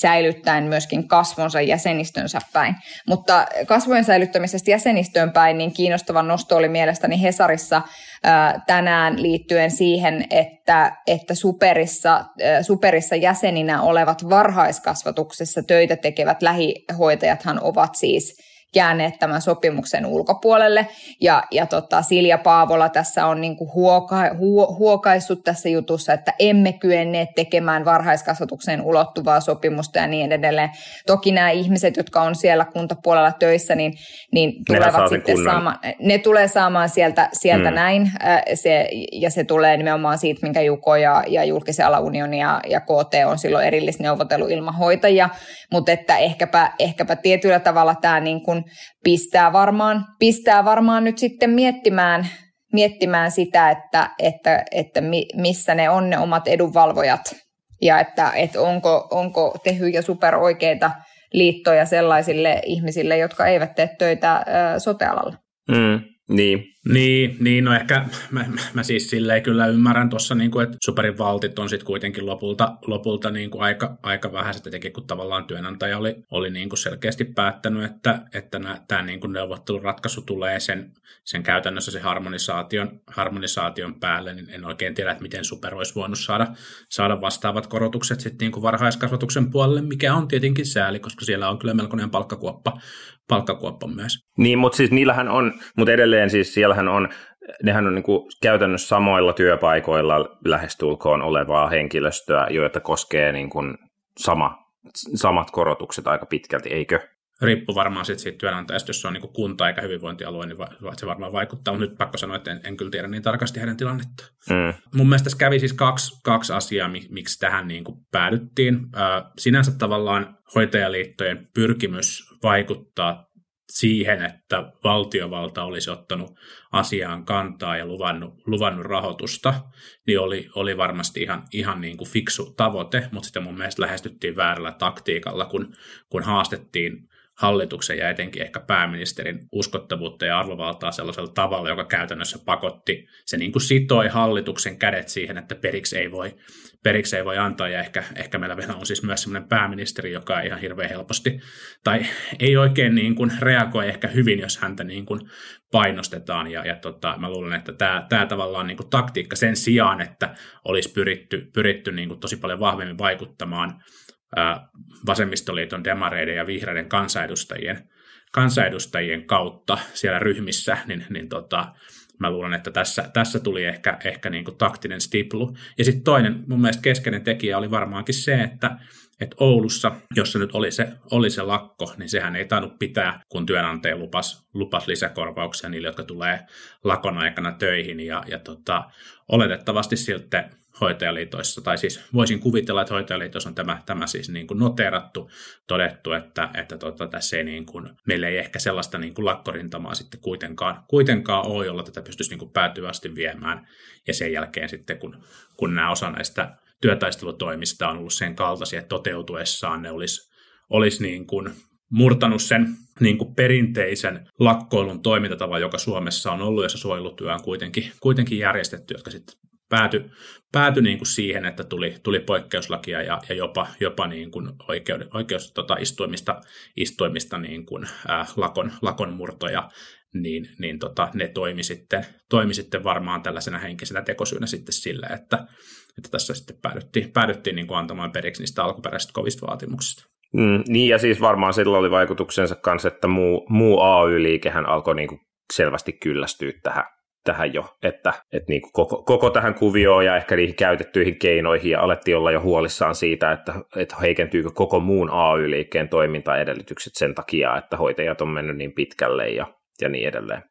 säilyttäen 0.00 0.64
myöskin 0.64 1.08
kasvonsa 1.08 1.60
jäsenistönsä 1.60 2.38
päin. 2.52 2.74
Mutta 3.08 3.46
kasvojen 3.66 4.04
säilyttämisestä 4.04 4.70
jäsenistöön 4.70 5.32
päin, 5.32 5.58
niin 5.58 5.72
kiinnostava 5.72 6.22
nosto 6.22 6.56
oli 6.56 6.68
mielestäni 6.68 7.22
Hesarissa 7.22 7.82
ää, 8.22 8.60
tänään 8.66 9.22
liittyen 9.22 9.70
siihen, 9.70 10.24
että, 10.30 10.96
että 11.06 11.34
superissa, 11.34 12.24
superissa 12.62 13.16
jäseninä 13.16 13.82
olevat 13.82 14.30
varhaiskasvatuksessa 14.30 15.62
töitä 15.62 15.96
tekevät 15.96 16.42
lähihoitajathan 16.42 17.60
ovat 17.62 17.94
siis 17.94 18.43
jääneet 18.74 19.18
tämän 19.18 19.42
sopimuksen 19.42 20.06
ulkopuolelle. 20.06 20.86
Ja, 21.20 21.42
ja 21.50 21.66
tota, 21.66 22.02
Silja 22.02 22.38
Paavola 22.38 22.88
tässä 22.88 23.26
on 23.26 23.40
niinku 23.40 23.72
huoka, 23.74 24.16
huo, 24.38 24.76
huokaissut 24.78 25.44
tässä 25.44 25.68
jutussa, 25.68 26.12
että 26.12 26.34
emme 26.38 26.72
kyenneet 26.72 27.28
tekemään 27.34 27.84
varhaiskasvatukseen 27.84 28.82
ulottuvaa 28.82 29.40
sopimusta 29.40 29.98
ja 29.98 30.06
niin 30.06 30.32
edelleen. 30.32 30.70
Toki 31.06 31.32
nämä 31.32 31.50
ihmiset, 31.50 31.96
jotka 31.96 32.22
on 32.22 32.34
siellä 32.34 32.64
kuntapuolella 32.64 33.32
töissä, 33.32 33.74
niin, 33.74 33.94
niin 34.32 34.64
tulevat 34.66 35.08
sitten 35.08 35.44
saamaan, 35.44 35.78
ne 35.98 36.18
tulee 36.18 36.48
saamaan 36.48 36.88
sieltä, 36.88 37.28
sieltä 37.32 37.64
Mm. 37.64 37.70
mm. 37.70 37.74
näin, 37.74 38.12
se, 38.54 38.88
ja 39.12 39.30
se 39.30 39.44
tulee 39.44 39.76
nimenomaan 39.76 40.18
siitä, 40.18 40.40
minkä 40.42 40.60
Juko 40.60 40.96
ja, 40.96 41.24
ja 41.28 41.44
julkisen 41.44 41.86
alaunioni 41.86 42.40
ja, 42.40 42.60
ja 42.68 42.80
KT 42.80 43.14
on 43.26 43.38
silloin 43.38 43.66
erillisneuvotellut 43.66 44.50
ilman 44.50 44.74
hoitajia, 44.74 45.28
mutta 45.72 45.92
että 45.92 46.16
ehkäpä, 46.18 46.72
ehkäpä 46.78 47.16
tietyllä 47.16 47.60
tavalla 47.60 47.94
tämä 47.94 48.20
niin 48.20 48.40
kuin 48.40 48.63
pistää, 49.04 49.52
varmaan, 49.52 50.04
pistää 50.18 50.64
varmaan 50.64 51.04
nyt 51.04 51.18
sitten 51.18 51.50
miettimään, 51.50 52.28
miettimään 52.72 53.30
sitä, 53.30 53.70
että, 53.70 54.10
että, 54.18 54.64
että 54.70 55.00
mi, 55.00 55.26
missä 55.34 55.74
ne 55.74 55.90
on 55.90 56.10
ne 56.10 56.18
omat 56.18 56.48
edunvalvojat 56.48 57.36
ja 57.82 58.00
että, 58.00 58.32
että 58.34 58.60
onko, 58.60 59.08
onko 59.10 59.56
Tehy 59.64 59.88
ja 59.88 60.02
Super 60.02 60.34
oikeita 60.34 60.90
liittoja 61.32 61.86
sellaisille 61.86 62.60
ihmisille, 62.64 63.18
jotka 63.18 63.46
eivät 63.46 63.74
tee 63.74 63.90
töitä 63.98 64.44
sote-alalla. 64.78 65.36
Mm, 65.70 66.00
niin. 66.28 66.74
Niin, 66.92 67.36
niin, 67.40 67.64
no 67.64 67.74
ehkä 67.74 68.04
mä, 68.30 68.44
mä, 68.74 68.82
siis 68.82 69.10
silleen 69.10 69.42
kyllä 69.42 69.66
ymmärrän 69.66 70.10
tuossa, 70.10 70.34
niin 70.34 70.50
kuin, 70.50 70.64
että 70.64 70.76
superin 70.84 71.18
valtit 71.18 71.58
on 71.58 71.68
sitten 71.68 71.86
kuitenkin 71.86 72.26
lopulta, 72.26 72.76
lopulta 72.86 73.30
niin 73.30 73.50
kuin 73.50 73.62
aika, 73.62 73.98
aika 74.02 74.32
vähäiset, 74.32 74.66
etenkin 74.66 74.92
kun 74.92 75.06
tavallaan 75.06 75.44
työnantaja 75.44 75.98
oli, 75.98 76.16
oli 76.30 76.50
niin 76.50 76.68
kuin 76.68 76.78
selkeästi 76.78 77.24
päättänyt, 77.24 77.84
että, 77.84 78.22
että 78.34 78.60
tämä 78.88 79.02
niin 79.02 79.20
kuin 79.20 79.32
neuvotteluratkaisu 79.32 80.22
tulee 80.22 80.60
sen, 80.60 80.92
sen 81.24 81.42
käytännössä 81.42 81.90
se 81.90 82.00
harmonisaation, 82.00 83.00
harmonisaation 83.06 84.00
päälle, 84.00 84.34
niin 84.34 84.50
en 84.50 84.64
oikein 84.64 84.94
tiedä, 84.94 85.10
että 85.10 85.22
miten 85.22 85.44
super 85.44 85.74
olisi 85.74 85.94
voinut 85.94 86.18
saada, 86.18 86.46
saada 86.88 87.20
vastaavat 87.20 87.66
korotukset 87.66 88.20
sitten 88.20 88.46
niin 88.46 88.52
kuin 88.52 88.62
varhaiskasvatuksen 88.62 89.50
puolelle, 89.50 89.82
mikä 89.82 90.14
on 90.14 90.28
tietenkin 90.28 90.66
sääli, 90.66 91.00
koska 91.00 91.24
siellä 91.24 91.48
on 91.48 91.58
kyllä 91.58 91.74
melkoinen 91.74 92.10
palkkakuoppa, 92.10 92.80
palkkakuoppa 93.28 93.86
myös. 93.86 94.12
Niin, 94.38 94.58
mutta 94.58 94.76
siis 94.76 94.90
niillähän 94.90 95.28
on, 95.28 95.52
mutta 95.76 95.92
edelleen 95.92 96.30
siis 96.30 96.54
siellähän 96.54 96.88
on, 96.88 97.08
nehän 97.62 97.86
on 97.86 97.94
niinku 97.94 98.28
käytännössä 98.42 98.88
samoilla 98.88 99.32
työpaikoilla 99.32 100.38
lähestulkoon 100.44 101.22
olevaa 101.22 101.68
henkilöstöä, 101.68 102.46
joita 102.50 102.80
koskee 102.80 103.32
niinku 103.32 103.58
sama, 104.18 104.58
samat 105.14 105.50
korotukset 105.50 106.06
aika 106.06 106.26
pitkälti, 106.26 106.68
eikö? 106.68 107.00
Riippuu 107.42 107.74
varmaan 107.74 108.06
sit 108.06 108.18
siitä 108.18 108.38
työnantajasta, 108.38 108.88
jos 108.88 109.00
se 109.00 109.08
on 109.08 109.14
niin 109.14 109.32
kunta 109.32 109.68
eikä 109.68 109.82
hyvinvointialue, 109.82 110.46
niin 110.46 110.58
va- 110.58 110.94
se 110.96 111.06
varmaan 111.06 111.32
vaikuttaa, 111.32 111.74
mutta 111.74 111.90
nyt 111.90 111.98
pakko 111.98 112.18
sanoa, 112.18 112.36
että 112.36 112.50
en, 112.52 112.60
en 112.64 112.76
kyllä 112.76 112.90
tiedä 112.90 113.08
niin 113.08 113.22
tarkasti 113.22 113.60
heidän 113.60 113.76
tilannettaan. 113.76 114.28
Mm. 114.50 114.74
Mun 114.94 115.08
mielestä 115.08 115.24
tässä 115.24 115.38
kävi 115.38 115.58
siis 115.58 115.72
kaksi, 115.72 116.20
kaksi 116.24 116.52
asiaa, 116.52 116.88
mi- 116.88 117.06
miksi 117.10 117.38
tähän 117.38 117.68
niin 117.68 117.84
kuin 117.84 117.98
päädyttiin. 118.10 118.74
Ö, 118.74 118.98
sinänsä 119.38 119.72
tavallaan 119.78 120.38
hoitajaliittojen 120.54 121.48
pyrkimys 121.54 122.22
vaikuttaa 122.42 123.26
siihen, 123.70 124.22
että 124.22 124.72
valtiovalta 124.84 125.64
olisi 125.64 125.90
ottanut 125.90 126.30
asiaan 126.72 127.24
kantaa 127.24 127.76
ja 127.76 127.86
luvannut, 127.86 128.34
luvannut 128.46 128.86
rahoitusta, 128.86 129.54
niin 130.06 130.20
oli, 130.20 130.48
oli 130.54 130.76
varmasti 130.76 131.22
ihan, 131.22 131.42
ihan 131.52 131.80
niin 131.80 131.96
kuin 131.96 132.08
fiksu 132.08 132.54
tavoite, 132.56 133.08
mutta 133.12 133.26
sitten 133.26 133.42
mun 133.42 133.58
mielestä 133.58 133.82
lähestyttiin 133.82 134.36
väärällä 134.36 134.72
taktiikalla, 134.72 135.44
kun, 135.44 135.74
kun 136.08 136.22
haastettiin 136.22 137.08
hallituksen 137.38 137.98
ja 137.98 138.10
etenkin 138.10 138.42
ehkä 138.42 138.60
pääministerin 138.60 139.38
uskottavuutta 139.52 140.24
ja 140.24 140.38
arvovaltaa 140.38 140.92
sellaisella 140.92 141.32
tavalla, 141.32 141.68
joka 141.68 141.84
käytännössä 141.84 142.38
pakotti, 142.44 143.06
se 143.26 143.36
niin 143.36 143.52
kuin 143.52 143.62
sitoi 143.62 144.08
hallituksen 144.08 144.78
kädet 144.78 145.08
siihen, 145.08 145.38
että 145.38 145.54
periksi 145.54 145.98
ei 145.98 146.10
voi, 146.10 146.36
periksi 146.82 147.16
ei 147.16 147.24
voi 147.24 147.38
antaa, 147.38 147.68
ja 147.68 147.80
ehkä, 147.80 148.04
ehkä 148.16 148.38
meillä 148.38 148.56
vielä 148.56 148.74
on 148.74 148.86
siis 148.86 149.02
myös 149.02 149.22
sellainen 149.22 149.48
pääministeri, 149.48 150.12
joka 150.12 150.40
ei 150.40 150.46
ihan 150.46 150.60
hirveän 150.60 150.90
helposti, 150.90 151.40
tai 151.84 152.06
ei 152.38 152.56
oikein 152.56 152.94
niin 152.94 153.14
kuin 153.14 153.30
reagoi 153.38 153.88
ehkä 153.88 154.08
hyvin, 154.08 154.38
jos 154.38 154.58
häntä 154.58 154.84
niin 154.84 155.06
kuin 155.06 155.20
painostetaan, 155.72 156.50
ja, 156.50 156.66
ja 156.66 156.76
tota, 156.76 157.14
mä 157.18 157.30
luulen, 157.30 157.52
että 157.52 157.72
tämä, 157.72 158.06
tämä 158.08 158.26
tavallaan 158.26 158.66
niin 158.66 158.76
kuin 158.76 158.90
taktiikka 158.90 159.36
sen 159.36 159.56
sijaan, 159.56 160.00
että 160.00 160.34
olisi 160.64 160.92
pyritty, 160.92 161.50
pyritty 161.54 161.92
niin 161.92 162.08
kuin 162.08 162.20
tosi 162.20 162.36
paljon 162.36 162.60
vahvemmin 162.60 162.98
vaikuttamaan 162.98 163.82
vasemmistoliiton, 165.06 165.84
demareiden 165.84 166.36
ja 166.36 166.46
vihreiden 166.46 166.88
kansanedustajien, 166.88 167.88
kansanedustajien 168.32 169.26
kautta 169.26 169.78
siellä 169.94 170.18
ryhmissä, 170.18 170.78
niin, 170.86 171.06
niin 171.10 171.28
tota, 171.28 171.74
mä 172.18 172.30
luulen, 172.30 172.54
että 172.54 172.70
tässä, 172.70 173.10
tässä 173.12 173.40
tuli 173.40 173.64
ehkä, 173.64 173.98
ehkä 174.04 174.30
niin 174.30 174.44
kuin 174.44 174.56
taktinen 174.56 175.00
stiplu. 175.00 175.56
Ja 175.78 175.84
sitten 175.84 176.04
toinen 176.04 176.44
mun 176.46 176.60
mielestä 176.60 176.82
keskeinen 176.82 177.22
tekijä 177.22 177.58
oli 177.58 177.70
varmaankin 177.70 178.14
se, 178.14 178.34
että 178.34 178.76
että 179.20 179.36
Oulussa, 179.40 179.92
jossa 180.16 180.38
nyt 180.38 180.52
oli 180.52 180.70
se, 180.70 180.92
oli 181.10 181.30
se 181.30 181.42
lakko, 181.42 181.94
niin 181.96 182.08
sehän 182.08 182.36
ei 182.36 182.44
tainnut 182.44 182.78
pitää, 182.78 183.20
kun 183.28 183.46
työnantaja 183.46 183.96
lupas, 183.96 184.48
lupas 184.54 184.86
lisäkorvauksia 184.88 185.68
niille, 185.68 185.88
jotka 185.88 186.02
tulee 186.02 186.40
lakon 186.84 187.18
aikana 187.18 187.52
töihin. 187.52 188.00
Ja, 188.00 188.24
ja 188.26 188.38
tota, 188.38 188.84
oletettavasti 189.28 189.96
siltä 189.96 190.50
hoitajaliitoissa, 190.80 191.60
tai 191.60 191.78
siis 191.78 192.00
voisin 192.12 192.40
kuvitella, 192.40 192.82
että 192.82 192.94
hoitajaliitoissa 192.94 193.48
on 193.48 193.54
tämä, 193.54 193.82
tämä 193.86 194.06
siis 194.06 194.30
niin 194.30 194.46
kuin 194.46 194.58
noterattu, 194.58 195.30
todettu, 195.66 196.12
että, 196.12 196.50
että 196.54 196.78
tota, 196.78 197.06
tässä 197.06 197.36
ei 197.36 197.44
niin 197.44 197.66
kuin, 197.66 197.90
meillä 198.06 198.28
ei 198.28 198.38
ehkä 198.38 198.58
sellaista 198.58 198.98
niin 198.98 199.14
kuin 199.14 199.24
lakkorintamaa 199.24 199.94
sitten 199.94 200.20
kuitenkaan, 200.20 200.84
kuitenkaan 200.88 201.46
ole, 201.46 201.66
jolla 201.66 201.82
tätä 201.82 202.02
pystyisi 202.02 202.30
niin 202.30 202.38
kuin 202.38 202.50
päätyvästi 202.50 203.14
viemään, 203.14 203.68
ja 204.06 204.14
sen 204.14 204.32
jälkeen 204.32 204.68
sitten, 204.68 204.98
kun, 204.98 205.16
kun 205.56 205.74
nämä 205.74 205.90
osa 205.90 206.10
näistä 206.10 206.56
työtaistelutoimista 206.80 207.88
on 207.88 207.98
ollut 207.98 208.12
sen 208.12 208.36
kaltaisia, 208.36 208.78
että 208.78 208.88
toteutuessaan 208.88 209.82
ne 209.82 209.90
olisi, 209.90 210.32
olisi 210.70 211.02
niin 211.02 211.26
kuin 211.26 211.50
murtanut 211.90 212.42
sen 212.42 212.76
niin 213.00 213.18
kuin 213.18 213.34
perinteisen 213.34 214.28
lakkoilun 214.38 215.02
toimintatavan, 215.02 215.60
joka 215.60 215.78
Suomessa 215.78 216.32
on 216.32 216.42
ollut, 216.42 216.62
jossa 216.62 216.78
suojelutyö 216.78 217.34
on 217.34 217.42
kuitenkin, 217.42 217.90
kuitenkin 218.00 218.38
järjestetty, 218.38 218.94
jotka 218.94 219.10
sitten 219.10 219.36
päätyi 219.68 220.04
pääty 220.52 220.82
niin 220.82 220.98
kuin 220.98 221.06
siihen, 221.06 221.44
että 221.44 221.64
tuli, 221.64 221.94
tuli 222.02 222.20
poikkeuslakia 222.20 223.02
ja, 223.02 223.20
ja 223.28 223.34
jopa, 223.34 223.66
jopa 223.80 224.06
niin 224.06 224.30
kuin 224.30 224.50
oikeuden, 224.68 225.08
oikeus 225.14 225.52
tota, 225.52 225.76
istuimista, 225.80 226.40
istuimista 226.76 227.38
niin 227.38 227.66
kuin, 227.66 227.88
ää, 228.08 228.26
lakon, 228.36 228.72
lakon 228.82 229.12
murtoja, 229.12 229.68
niin, 230.14 230.46
niin 230.58 230.78
tota, 230.78 231.08
ne 231.14 231.28
toimi 231.28 231.62
sitten, 231.62 232.06
toimi 232.30 232.54
sitten 232.54 232.84
varmaan 232.84 233.22
tällaisena 233.22 233.58
henkisenä 233.58 234.02
tekosyynä 234.02 234.46
sitten 234.46 234.72
sille, 234.72 235.06
että, 235.06 235.46
että 235.98 236.10
tässä 236.10 236.34
sitten 236.34 236.56
päädyttiin, 236.62 237.12
päädyttiin 237.12 237.56
niin 237.56 237.66
kuin 237.66 237.78
antamaan 237.78 238.12
periksi 238.12 238.42
niistä 238.42 238.64
alkuperäisistä 238.64 239.12
kovista 239.12 239.46
vaatimuksista. 239.46 240.04
Mm, 240.32 240.62
niin 240.68 240.88
ja 240.88 240.98
siis 240.98 241.20
varmaan 241.20 241.54
sillä 241.54 241.78
oli 241.78 241.90
vaikutuksensa 241.90 242.54
kanssa, 242.54 242.88
että 242.88 243.08
muu, 243.08 243.46
muu 243.48 243.80
AY-liikehän 243.80 244.66
alkoi 244.66 244.94
niin 244.94 245.08
kuin 245.08 245.20
selvästi 245.52 245.92
kyllästyä 245.92 246.52
tähän, 246.62 246.84
tähän 247.24 247.54
jo, 247.54 247.76
että, 247.82 248.12
että 248.32 248.52
niin 248.52 248.62
kuin 248.62 248.72
koko, 248.72 249.02
koko 249.02 249.30
tähän 249.30 249.54
kuvioon 249.54 250.04
ja 250.04 250.16
ehkä 250.16 250.36
niihin 250.36 250.54
käytettyihin 250.54 251.18
keinoihin 251.18 251.70
ja 251.70 251.80
alettiin 251.80 252.16
olla 252.16 252.30
jo 252.30 252.40
huolissaan 252.40 252.94
siitä, 252.94 253.32
että, 253.32 253.54
että 253.76 253.96
heikentyykö 253.96 254.50
koko 254.54 254.80
muun 254.80 255.10
AY-liikkeen 255.10 255.88
toimintaedellytykset 255.88 256.92
sen 256.94 257.14
takia, 257.14 257.56
että 257.56 257.76
hoitajat 257.76 258.20
on 258.20 258.28
mennyt 258.28 258.56
niin 258.56 258.72
pitkälle 258.72 259.28
ja, 259.28 259.46
ja 259.80 259.88
niin 259.88 260.08
edelleen. 260.08 260.42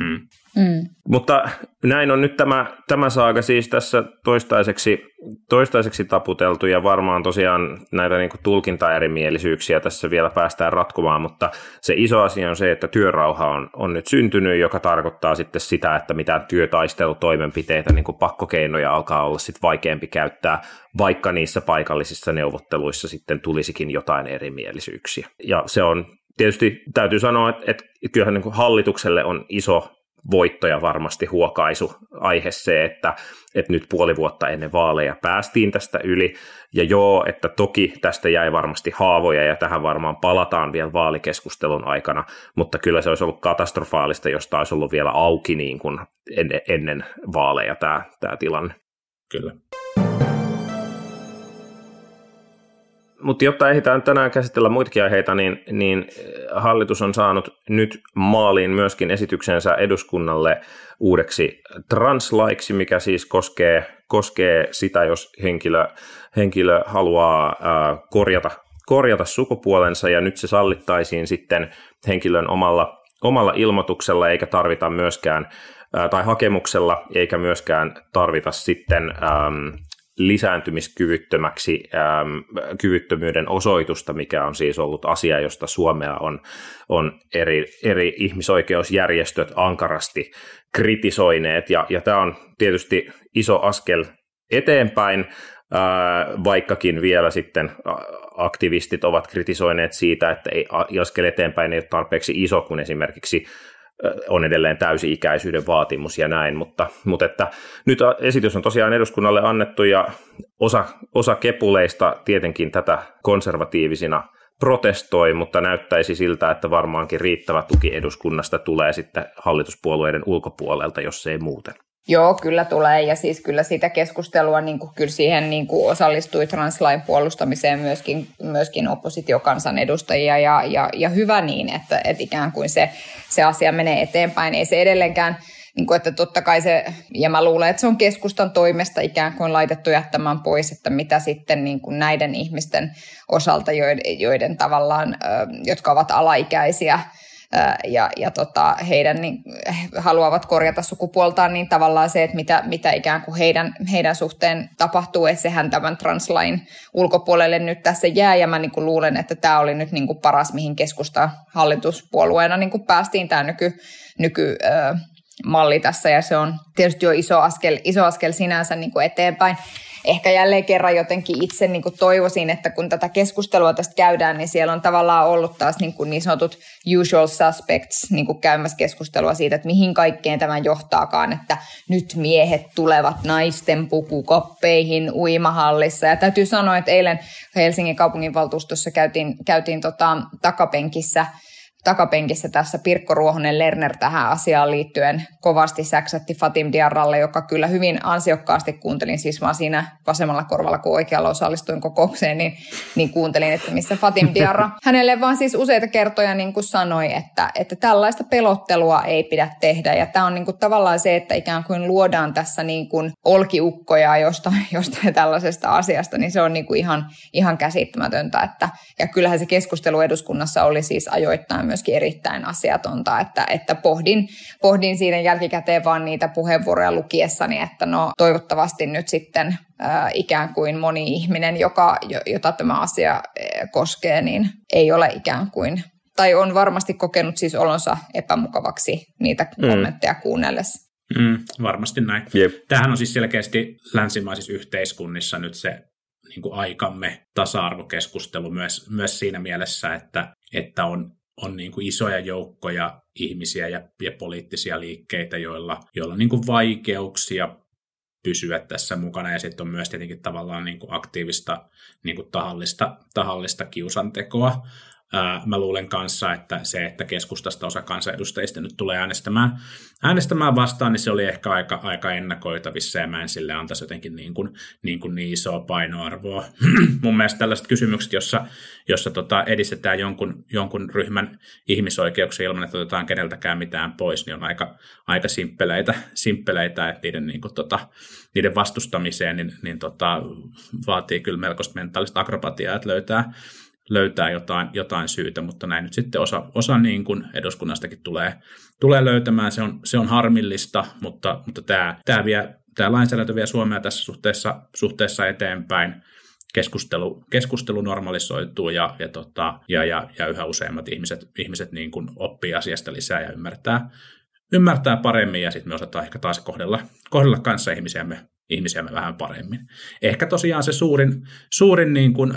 Mm. 0.00 0.20
Mm. 0.56 0.88
Mutta 1.08 1.48
näin 1.84 2.10
on 2.10 2.20
nyt 2.20 2.36
tämä, 2.36 2.66
tämä 2.88 3.10
saaga 3.10 3.42
siis 3.42 3.68
tässä 3.68 4.04
toistaiseksi, 4.24 5.02
toistaiseksi 5.48 6.04
taputeltu 6.04 6.66
ja 6.66 6.82
varmaan 6.82 7.22
tosiaan 7.22 7.78
näitä 7.92 8.18
niin 8.18 8.30
tulkintaerimielisyyksiä 8.42 9.80
tässä 9.80 10.10
vielä 10.10 10.30
päästään 10.30 10.72
ratkomaan, 10.72 11.20
mutta 11.20 11.50
se 11.80 11.94
iso 11.96 12.22
asia 12.22 12.48
on 12.48 12.56
se, 12.56 12.72
että 12.72 12.88
työrauha 12.88 13.48
on, 13.48 13.70
on 13.76 13.92
nyt 13.92 14.06
syntynyt, 14.06 14.60
joka 14.60 14.80
tarkoittaa 14.80 15.34
sitten 15.34 15.60
sitä, 15.60 15.96
että 15.96 16.14
mitään 16.14 16.46
työtaistelutoimenpiteitä, 16.46 17.92
niin 17.92 18.04
kuin 18.04 18.18
pakkokeinoja 18.18 18.94
alkaa 18.94 19.26
olla 19.26 19.38
sitten 19.38 19.62
vaikeampi 19.62 20.06
käyttää, 20.06 20.62
vaikka 20.98 21.32
niissä 21.32 21.60
paikallisissa 21.60 22.32
neuvotteluissa 22.32 23.08
sitten 23.08 23.40
tulisikin 23.40 23.90
jotain 23.90 24.26
erimielisyyksiä. 24.26 25.28
Ja 25.44 25.62
se 25.66 25.82
on 25.82 26.06
tietysti 26.36 26.82
täytyy 26.94 27.20
sanoa, 27.20 27.50
että, 27.50 27.64
että 27.70 27.84
kyllähän 28.12 28.34
niin 28.34 28.52
hallitukselle 28.52 29.24
on 29.24 29.46
iso 29.48 29.90
voitto 30.30 30.66
ja 30.66 30.80
varmasti 30.80 31.26
huokaisu 31.26 31.92
aihe 32.20 32.50
se, 32.50 32.84
että, 32.84 33.14
että 33.54 33.72
nyt 33.72 33.86
puoli 33.88 34.16
vuotta 34.16 34.48
ennen 34.48 34.72
vaaleja 34.72 35.16
päästiin 35.22 35.70
tästä 35.70 36.00
yli. 36.04 36.34
Ja 36.74 36.84
joo, 36.84 37.24
että 37.28 37.48
toki 37.48 37.94
tästä 38.00 38.28
jäi 38.28 38.52
varmasti 38.52 38.92
haavoja 38.94 39.44
ja 39.44 39.56
tähän 39.56 39.82
varmaan 39.82 40.16
palataan 40.16 40.72
vielä 40.72 40.92
vaalikeskustelun 40.92 41.84
aikana, 41.84 42.24
mutta 42.56 42.78
kyllä 42.78 43.02
se 43.02 43.08
olisi 43.08 43.24
ollut 43.24 43.40
katastrofaalista, 43.40 44.28
jos 44.28 44.48
tämä 44.48 44.60
olisi 44.60 44.74
ollut 44.74 44.92
vielä 44.92 45.10
auki 45.10 45.54
niin 45.54 45.78
kuin 45.78 45.98
ennen 46.68 47.04
vaaleja 47.34 47.74
tämä, 47.74 48.02
tämä 48.20 48.36
tilanne. 48.36 48.74
Kyllä. 49.30 49.54
Mutta 53.24 53.44
jotta 53.44 53.70
ehditään 53.70 54.02
tänään 54.02 54.30
käsitellä 54.30 54.68
muitakin 54.68 55.02
aiheita, 55.02 55.34
niin, 55.34 55.62
niin 55.72 55.98
eh, 55.98 56.24
hallitus 56.54 57.02
on 57.02 57.14
saanut 57.14 57.48
nyt 57.68 58.02
maaliin 58.14 58.70
myöskin 58.70 59.10
esityksensä 59.10 59.74
eduskunnalle 59.74 60.60
uudeksi 61.00 61.62
translaiksi, 61.88 62.72
mikä 62.72 62.98
siis 62.98 63.26
koskee, 63.26 63.86
koskee 64.06 64.68
sitä, 64.70 65.04
jos 65.04 65.32
henkilö, 65.42 65.88
henkilö 66.36 66.82
haluaa 66.86 67.56
ää, 67.60 67.96
korjata, 68.10 68.50
korjata 68.86 69.24
sukupuolensa, 69.24 70.08
ja 70.08 70.20
nyt 70.20 70.36
se 70.36 70.46
sallittaisiin 70.46 71.26
sitten 71.26 71.70
henkilön 72.08 72.50
omalla, 72.50 73.02
omalla 73.22 73.52
ilmoituksella, 73.56 74.28
eikä 74.28 74.46
tarvita 74.46 74.90
myöskään 74.90 75.48
tai 76.10 76.24
hakemuksella, 76.24 77.06
eikä 77.14 77.38
myöskään 77.38 77.94
tarvita 78.12 78.52
sitten 78.52 79.14
lisääntymiskyvyttömäksi 80.18 81.84
ähm, 81.94 82.38
kyvyttömyyden 82.80 83.48
osoitusta, 83.48 84.12
mikä 84.12 84.44
on 84.44 84.54
siis 84.54 84.78
ollut 84.78 85.04
asia, 85.04 85.40
josta 85.40 85.66
Suomea 85.66 86.16
on, 86.16 86.40
on 86.88 87.12
eri, 87.34 87.64
eri 87.84 88.14
ihmisoikeusjärjestöt 88.16 89.52
ankarasti 89.56 90.30
kritisoineet. 90.74 91.70
Ja, 91.70 91.86
ja 91.88 92.00
tämä 92.00 92.18
on 92.18 92.36
tietysti 92.58 93.08
iso 93.34 93.60
askel 93.60 94.04
eteenpäin, 94.50 95.20
äh, 95.20 96.44
vaikkakin 96.44 97.02
vielä 97.02 97.30
sitten 97.30 97.70
aktivistit 98.36 99.04
ovat 99.04 99.26
kritisoineet 99.26 99.92
siitä, 99.92 100.30
että 100.30 100.50
ei, 100.52 100.66
askel 101.00 101.24
eteenpäin 101.24 101.72
ei 101.72 101.78
ole 101.78 101.86
tarpeeksi 101.90 102.42
iso, 102.42 102.62
kun 102.62 102.80
esimerkiksi 102.80 103.46
on 104.28 104.44
edelleen 104.44 104.76
täysi-ikäisyyden 104.76 105.66
vaatimus 105.66 106.18
ja 106.18 106.28
näin, 106.28 106.56
mutta, 106.56 106.86
mutta 107.04 107.24
että 107.24 107.50
nyt 107.86 107.98
esitys 108.20 108.56
on 108.56 108.62
tosiaan 108.62 108.92
eduskunnalle 108.92 109.40
annettu 109.40 109.82
ja 109.82 110.08
osa, 110.60 110.84
osa 111.14 111.34
kepuleista 111.34 112.16
tietenkin 112.24 112.70
tätä 112.70 112.98
konservatiivisina 113.22 114.22
protestoi, 114.60 115.34
mutta 115.34 115.60
näyttäisi 115.60 116.14
siltä, 116.14 116.50
että 116.50 116.70
varmaankin 116.70 117.20
riittävä 117.20 117.62
tuki 117.62 117.94
eduskunnasta 117.96 118.58
tulee 118.58 118.92
sitten 118.92 119.26
hallituspuolueiden 119.36 120.22
ulkopuolelta, 120.26 121.00
jos 121.00 121.26
ei 121.26 121.38
muuten. 121.38 121.74
Joo, 122.08 122.34
kyllä 122.34 122.64
tulee 122.64 123.02
ja 123.02 123.16
siis 123.16 123.40
kyllä 123.40 123.62
sitä 123.62 123.90
keskustelua, 123.90 124.60
niin 124.60 124.78
kuin, 124.78 124.90
kyllä 124.94 125.10
siihen 125.10 125.50
niin 125.50 125.66
kuin 125.66 125.90
osallistui 125.90 126.46
translain 126.46 127.02
puolustamiseen 127.02 127.78
myöskin, 127.78 128.28
myöskin 128.42 128.88
oppositiokansanedustajia 128.88 130.38
ja, 130.38 130.62
ja, 130.64 130.88
ja 130.92 131.08
hyvä 131.08 131.40
niin, 131.40 131.74
että, 131.74 132.00
että 132.04 132.22
ikään 132.22 132.52
kuin 132.52 132.68
se, 132.68 132.90
se 133.28 133.42
asia 133.42 133.72
menee 133.72 134.02
eteenpäin. 134.02 134.54
Ei 134.54 134.64
se 134.64 134.82
edelleenkään, 134.82 135.38
niin 135.76 135.86
kuin, 135.86 135.96
että 135.96 136.12
totta 136.12 136.42
kai 136.42 136.62
se, 136.62 136.84
ja 137.14 137.30
mä 137.30 137.44
luulen, 137.44 137.68
että 137.68 137.80
se 137.80 137.86
on 137.86 137.96
keskustan 137.96 138.50
toimesta 138.50 139.00
ikään 139.00 139.32
kuin 139.32 139.52
laitettu 139.52 139.90
jättämään 139.90 140.40
pois, 140.40 140.72
että 140.72 140.90
mitä 140.90 141.18
sitten 141.18 141.64
niin 141.64 141.80
kuin 141.80 141.98
näiden 141.98 142.34
ihmisten 142.34 142.92
osalta, 143.28 143.72
joiden, 143.72 144.20
joiden 144.20 144.56
tavallaan, 144.56 145.16
jotka 145.64 145.92
ovat 145.92 146.10
alaikäisiä, 146.10 147.00
ja, 147.84 148.10
ja 148.16 148.30
tota, 148.30 148.76
heidän 148.88 149.16
niin, 149.16 149.42
haluavat 149.96 150.46
korjata 150.46 150.82
sukupuoltaan, 150.82 151.52
niin 151.52 151.68
tavallaan 151.68 152.10
se, 152.10 152.22
että 152.22 152.36
mitä, 152.36 152.62
mitä 152.66 152.92
ikään 152.92 153.22
kuin 153.22 153.36
heidän, 153.36 153.74
heidän 153.92 154.16
suhteen 154.16 154.70
tapahtuu, 154.78 155.26
että 155.26 155.42
sehän 155.42 155.70
tämän 155.70 155.96
translain 155.96 156.66
ulkopuolelle 156.94 157.58
nyt 157.58 157.82
tässä 157.82 158.06
jää, 158.06 158.36
ja 158.36 158.46
mä 158.46 158.58
niin 158.58 158.70
kuin 158.70 158.86
luulen, 158.86 159.16
että 159.16 159.34
tämä 159.34 159.58
oli 159.58 159.74
nyt 159.74 159.92
niin 159.92 160.06
kuin 160.06 160.18
paras, 160.18 160.52
mihin 160.52 160.76
keskusta 160.76 161.30
hallituspuolueena 161.54 162.56
niin 162.56 162.70
kuin 162.70 162.86
päästiin. 162.86 163.28
Tämä 163.28 163.42
nyky, 163.42 163.78
nyky 164.18 164.58
malli 165.44 165.80
tässä, 165.80 166.10
ja 166.10 166.22
se 166.22 166.36
on 166.36 166.54
tietysti 166.76 167.06
jo 167.06 167.10
iso 167.10 167.40
askel, 167.40 167.78
iso 167.84 168.04
askel 168.04 168.32
sinänsä 168.32 168.76
niin 168.76 168.90
kuin 168.90 169.06
eteenpäin 169.06 169.56
ehkä 170.04 170.30
jälleen 170.30 170.64
kerran 170.64 170.96
jotenkin 170.96 171.44
itse 171.44 171.68
niin 171.68 171.82
kuin 171.82 171.98
toivoisin, 171.98 172.50
että 172.50 172.70
kun 172.70 172.88
tätä 172.88 173.08
keskustelua 173.08 173.74
tästä 173.74 173.94
käydään, 173.94 174.38
niin 174.38 174.48
siellä 174.48 174.72
on 174.72 174.80
tavallaan 174.80 175.28
ollut 175.28 175.58
taas 175.58 175.78
niin, 175.78 175.92
kuin 175.92 176.10
niin 176.10 176.22
sanotut 176.22 176.58
usual 177.00 177.26
suspects 177.26 178.10
niin 178.10 178.26
kuin 178.26 178.40
käymässä 178.40 178.76
keskustelua 178.76 179.34
siitä, 179.34 179.56
että 179.56 179.66
mihin 179.66 179.94
kaikkeen 179.94 180.38
tämä 180.38 180.58
johtaakaan, 180.58 181.32
että 181.32 181.56
nyt 181.88 182.14
miehet 182.16 182.62
tulevat 182.74 183.24
naisten 183.24 183.88
pukukoppeihin 183.88 185.12
uimahallissa. 185.12 186.06
Ja 186.06 186.16
täytyy 186.16 186.46
sanoa, 186.46 186.76
että 186.76 186.90
eilen 186.90 187.20
Helsingin 187.56 187.96
kaupunginvaltuustossa 187.96 188.90
käytiin, 188.90 189.36
käytiin 189.44 189.80
tota, 189.80 190.16
takapenkissä 190.42 191.26
takapenkissä 191.84 192.48
tässä 192.48 192.78
Pirkko 192.78 193.14
Ruohonen 193.14 193.58
Lerner 193.58 193.96
tähän 193.96 194.28
asiaan 194.28 194.70
liittyen 194.70 195.26
kovasti 195.40 195.84
säksätti 195.84 196.34
Fatim 196.34 196.72
Diarralle, 196.72 197.18
joka 197.18 197.42
kyllä 197.42 197.66
hyvin 197.66 197.98
ansiokkaasti 198.02 198.72
kuuntelin 198.72 199.18
siis 199.18 199.40
vaan 199.40 199.54
siinä 199.54 199.96
vasemmalla 200.06 200.44
korvalla, 200.44 200.78
kun 200.78 200.94
oikealla 200.94 201.28
osallistuin 201.28 201.80
kokoukseen, 201.80 202.38
niin, 202.38 202.56
niin 202.94 203.10
kuuntelin, 203.10 203.52
että 203.52 203.70
missä 203.70 203.96
Fatim 203.96 204.34
Diarra 204.34 204.70
hänelle 204.84 205.20
vaan 205.20 205.36
siis 205.36 205.54
useita 205.54 205.86
kertoja 205.86 206.34
niin 206.34 206.52
kuin 206.52 206.64
sanoi, 206.64 207.12
että, 207.12 207.50
että 207.54 207.76
tällaista 207.76 208.24
pelottelua 208.24 209.02
ei 209.02 209.24
pidä 209.24 209.48
tehdä. 209.60 209.94
Ja 209.94 210.06
tämä 210.06 210.26
on 210.26 210.34
niin 210.34 210.44
kuin 210.44 210.58
tavallaan 210.58 211.00
se, 211.00 211.16
että 211.16 211.34
ikään 211.34 211.64
kuin 211.64 211.86
luodaan 211.86 212.34
tässä 212.34 212.62
niin 212.62 212.88
kuin 212.88 213.12
olkiukkoja 213.24 214.18
jostain, 214.18 214.66
jostain 214.72 215.14
tällaisesta 215.14 215.68
asiasta, 215.68 216.18
niin 216.18 216.32
se 216.32 216.42
on 216.42 216.52
niin 216.52 216.66
kuin 216.66 216.80
ihan, 216.80 217.06
ihan 217.32 217.58
käsittämätöntä. 217.58 218.40
Että, 218.40 218.68
ja 218.98 219.08
kyllähän 219.08 219.38
se 219.38 219.46
keskustelu 219.46 220.00
eduskunnassa 220.00 220.64
oli 220.64 220.82
siis 220.82 221.08
ajoittain 221.08 221.66
myöskin 221.74 221.94
erittäin 221.94 222.44
asiatonta, 222.44 223.20
että, 223.20 223.46
että 223.50 223.74
pohdin, 223.74 224.28
pohdin 224.62 224.98
siinä 224.98 225.20
jälkikäteen 225.20 225.84
vaan 225.84 226.04
niitä 226.04 226.28
puheenvuoroja 226.28 226.92
lukiessani, 226.92 227.60
että 227.60 227.86
no 227.86 228.10
toivottavasti 228.18 228.86
nyt 228.86 229.08
sitten 229.08 229.58
äh, 229.82 230.10
ikään 230.14 230.54
kuin 230.54 230.78
moni 230.78 231.04
ihminen, 231.04 231.56
joka, 231.56 231.98
jota 232.26 232.52
tämä 232.52 232.80
asia 232.80 233.22
koskee, 233.72 234.22
niin 234.22 234.50
ei 234.72 234.92
ole 234.92 235.10
ikään 235.14 235.50
kuin 235.50 235.84
tai 236.16 236.34
on 236.34 236.54
varmasti 236.54 236.94
kokenut 236.94 237.36
siis 237.36 237.54
olonsa 237.54 237.96
epämukavaksi 238.14 239.06
niitä 239.20 239.46
mm. 239.58 239.68
kommentteja 239.68 240.14
kuunnellessa. 240.14 240.94
Mm, 241.18 241.38
varmasti 241.62 242.00
näin. 242.00 242.22
Yep. 242.34 242.52
Tämähän 242.68 242.90
on 242.90 242.96
siis 242.96 243.12
selkeästi 243.12 243.76
länsimaisissa 243.94 244.52
yhteiskunnissa 244.52 245.38
nyt 245.38 245.54
se 245.54 245.80
niin 246.28 246.42
kuin 246.42 246.54
aikamme 246.54 247.26
tasa-arvokeskustelu 247.34 248.50
myös, 248.50 248.90
myös 248.90 249.18
siinä 249.18 249.38
mielessä, 249.38 249.94
että, 249.94 250.34
että 250.54 250.84
on, 250.84 251.10
on 251.36 251.56
niin 251.56 251.72
kuin 251.72 251.86
isoja 251.86 252.18
joukkoja 252.18 253.02
ihmisiä 253.14 253.68
ja, 253.68 253.88
ja 254.02 254.12
poliittisia 254.18 254.80
liikkeitä, 254.80 255.38
joilla, 255.38 255.80
joilla 255.96 256.12
on 256.12 256.18
niin 256.18 256.28
kuin 256.28 256.46
vaikeuksia 256.46 257.56
pysyä 258.22 258.58
tässä 258.58 258.96
mukana. 258.96 259.32
Ja 259.32 259.38
sitten 259.38 259.66
on 259.66 259.72
myös 259.72 259.88
tietenkin 259.88 260.22
tavallaan 260.22 260.64
niin 260.64 260.78
kuin 260.78 260.92
aktiivista 260.92 261.68
niin 262.04 262.16
kuin 262.16 262.30
tahallista, 262.30 262.96
tahallista 263.14 263.64
kiusantekoa. 263.64 264.66
Mä 265.46 265.58
luulen 265.58 265.88
kanssa, 265.88 266.32
että 266.32 266.60
se, 266.62 266.84
että 266.84 267.04
keskustasta 267.04 267.66
osa 267.66 267.82
kansanedustajista 267.82 268.60
nyt 268.60 268.74
tulee 268.76 268.98
äänestämään, 268.98 269.58
äänestämään 270.02 270.56
vastaan, 270.56 270.92
niin 270.92 271.00
se 271.00 271.10
oli 271.10 271.24
ehkä 271.24 271.50
aika, 271.50 271.80
aika 271.82 272.12
ennakoitavissa 272.12 272.98
ja 272.98 273.06
mä 273.06 273.22
en 273.22 273.28
sille 273.28 273.52
antaisi 273.52 273.84
jotenkin 273.84 274.16
niin, 274.16 274.34
kuin, 274.34 274.50
niin, 274.82 275.00
kuin 275.00 275.14
niin 275.14 275.32
isoa 275.32 275.60
painoarvoa. 275.60 276.44
Mun 277.02 277.16
mielestä 277.16 277.38
tällaiset 277.38 277.66
kysymykset, 277.66 278.12
jossa, 278.12 278.46
jossa 278.88 279.10
tota 279.10 279.44
edistetään 279.44 279.98
jonkun, 279.98 280.44
jonkun 280.52 280.90
ryhmän 280.90 281.38
ihmisoikeuksia 281.68 282.46
ilman, 282.46 282.64
että 282.64 282.78
otetaan 282.78 283.06
keneltäkään 283.06 283.58
mitään 283.58 283.92
pois, 283.92 284.26
niin 284.26 284.34
on 284.34 284.44
aika, 284.44 284.78
aika 285.06 285.28
simppeleitä, 285.28 285.94
simppeleitä 286.14 286.88
että 286.88 287.00
niiden, 287.02 287.26
niin 287.26 287.40
kuin, 287.40 287.54
tota, 287.54 287.88
niiden 288.34 288.54
vastustamiseen 288.54 289.36
niin, 289.36 289.52
niin 289.62 289.78
tota, 289.78 290.22
vaatii 290.86 291.20
kyllä 291.20 291.38
melkoista 291.38 291.74
mentaalista 291.74 292.20
akrobatiaa, 292.20 292.76
että 292.76 292.88
löytää, 292.88 293.32
löytää 293.90 294.30
jotain, 294.30 294.68
jotain 294.72 295.08
syytä, 295.08 295.40
mutta 295.40 295.66
näin 295.66 295.84
nyt 295.84 295.92
sitten 295.92 296.20
osa, 296.20 296.50
osa 296.54 296.78
niin 296.78 297.04
kuin 297.04 297.24
eduskunnastakin 297.34 298.02
tulee, 298.02 298.34
tulee 298.80 299.04
löytämään. 299.04 299.52
Se 299.52 299.62
on, 299.62 299.80
se 299.84 299.98
on 299.98 300.06
harmillista, 300.06 300.84
mutta, 301.00 301.42
mutta 301.46 301.62
tämä, 301.62 301.96
tämä, 302.04 302.24
vie, 302.24 302.54
tämä 302.74 302.92
lainsäädäntö 302.92 303.34
vie 303.34 303.46
Suomea 303.46 303.80
tässä 303.80 304.04
suhteessa, 304.04 304.62
suhteessa 304.76 305.26
eteenpäin. 305.26 305.94
Keskustelu, 306.54 307.24
keskustelu 307.30 307.80
normalisoituu 307.80 308.68
ja, 308.68 308.96
ja, 308.98 309.08
tota, 309.08 309.60
ja, 309.68 309.84
ja, 309.84 310.10
ja 310.18 310.26
yhä 310.26 310.44
useammat 310.44 310.88
ihmiset, 310.88 311.30
ihmiset 311.38 311.72
niin 311.72 311.90
kuin 311.90 312.08
oppii 312.16 312.54
asiasta 312.54 312.92
lisää 312.92 313.20
ja 313.20 313.32
ymmärtää, 313.32 313.90
ymmärtää 314.52 314.96
paremmin 314.96 315.42
ja 315.42 315.50
sitten 315.50 315.70
me 315.70 315.74
osataan 315.74 316.04
ehkä 316.04 316.18
taas 316.18 316.40
kohdella, 316.40 316.80
kohdella 317.10 317.38
kanssa 317.38 317.72
ihmisiämme, 317.72 318.28
ihmisiämme 318.50 318.92
vähän 318.92 319.14
paremmin. 319.14 319.60
Ehkä 320.02 320.26
tosiaan 320.26 320.62
se 320.62 320.72
suurin, 320.72 321.22
suurin 321.50 321.92
niin 321.92 322.12
kuin 322.12 322.34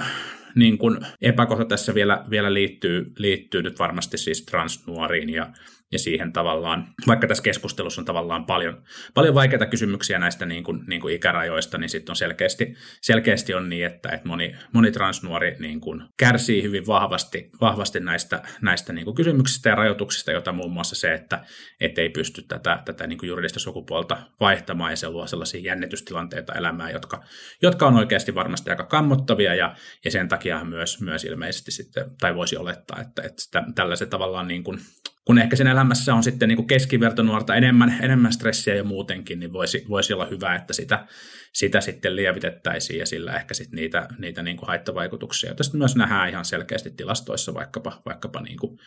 niin 0.58 0.78
kuin 0.78 0.98
epäkohta 1.22 1.66
tässä 1.66 1.96
vielä, 1.96 2.26
vielä 2.30 2.54
liittyy, 2.54 3.12
liittyy 3.18 3.62
nyt 3.62 3.80
varmasti 3.80 4.18
siis 4.18 4.46
transnuoriin 4.46 5.30
ja 5.30 5.50
ja 5.92 6.00
siihen 6.00 6.34
tavallaan, 6.34 6.88
vaikka 7.08 7.28
tässä 7.28 7.44
keskustelussa 7.44 8.02
on 8.02 8.06
tavallaan 8.06 8.46
paljon, 8.46 8.84
paljon 9.14 9.36
vaikeita 9.36 9.66
kysymyksiä 9.66 10.20
näistä 10.20 10.46
niin 10.46 10.64
kuin, 10.64 10.84
niin 10.88 11.02
kuin 11.02 11.16
ikärajoista, 11.16 11.78
niin 11.78 11.90
sitten 11.90 12.12
on 12.12 12.16
selkeästi, 12.16 12.76
selkeästi 13.02 13.54
on 13.54 13.70
niin, 13.70 13.86
että, 13.86 14.10
että 14.10 14.28
moni, 14.28 14.56
moni 14.74 14.92
transnuori 14.92 15.56
niin 15.60 15.82
kuin 15.82 16.04
kärsii 16.20 16.64
hyvin 16.64 16.88
vahvasti, 16.88 17.50
vahvasti 17.62 18.00
näistä, 18.00 18.42
näistä 18.62 18.94
niin 18.94 19.06
kuin 19.06 19.16
kysymyksistä 19.16 19.70
ja 19.70 19.76
rajoituksista, 19.76 20.32
joita 20.32 20.52
muun 20.52 20.72
muassa 20.72 20.96
se, 20.96 21.14
että 21.14 21.46
et 21.82 21.98
ei 21.98 22.10
pysty 22.10 22.42
tätä, 22.42 22.82
tätä 22.86 23.08
niin 23.08 23.20
kuin 23.20 23.28
juridista 23.28 23.60
sukupuolta 23.60 24.18
vaihtamaan, 24.40 24.92
ja 24.92 24.98
se 24.98 25.10
luo 25.10 25.28
sellaisia 25.28 25.62
jännitystilanteita 25.62 26.54
elämään, 26.54 26.92
jotka, 26.92 27.24
jotka 27.62 27.88
on 27.88 27.96
oikeasti 27.96 28.36
varmasti 28.36 28.70
aika 28.70 28.86
kammottavia, 28.86 29.56
ja, 29.56 29.76
ja 30.06 30.12
sen 30.12 30.28
takia 30.28 30.64
myös, 30.64 31.02
myös 31.02 31.24
ilmeisesti 31.24 31.72
sitten, 31.72 32.06
tai 32.20 32.36
voisi 32.36 32.58
olettaa, 32.58 33.02
että, 33.02 33.22
että 33.22 33.64
tällaiset 33.76 34.10
tavallaan 34.10 34.48
niin 34.48 34.64
kuin 34.64 34.80
kun 35.28 35.40
ehkä 35.40 35.56
sen 35.56 35.68
elämässä 35.68 36.16
on 36.16 36.24
sitten 36.24 36.50
niin 36.50 36.68
keskivertonuorta 36.68 37.56
enemmän, 37.56 37.98
enemmän 38.02 38.34
stressiä 38.34 38.76
jo 38.76 38.84
muutenkin, 38.84 39.40
niin 39.40 39.54
voisi, 39.54 39.86
voisi 39.90 40.14
olla 40.14 40.26
hyvä, 40.26 40.56
että 40.56 40.74
sitä, 40.74 41.06
sitä 41.54 41.82
sitten 41.82 42.16
lievitettäisiin 42.16 43.00
ja 43.00 43.06
sillä 43.06 43.36
ehkä 43.36 43.54
sitten 43.54 43.76
niitä, 43.76 44.08
niitä 44.18 44.44
niin 44.44 44.58
kuin 44.58 44.68
haittavaikutuksia, 44.68 45.54
sitten 45.62 45.78
myös 45.78 45.96
nähdään 45.96 46.30
ihan 46.30 46.46
selkeästi 46.46 46.92
tilastoissa 46.92 47.54
vaikkapa, 47.54 48.02
vaikkapa 48.06 48.42
niin 48.42 48.58
kuin 48.60 48.80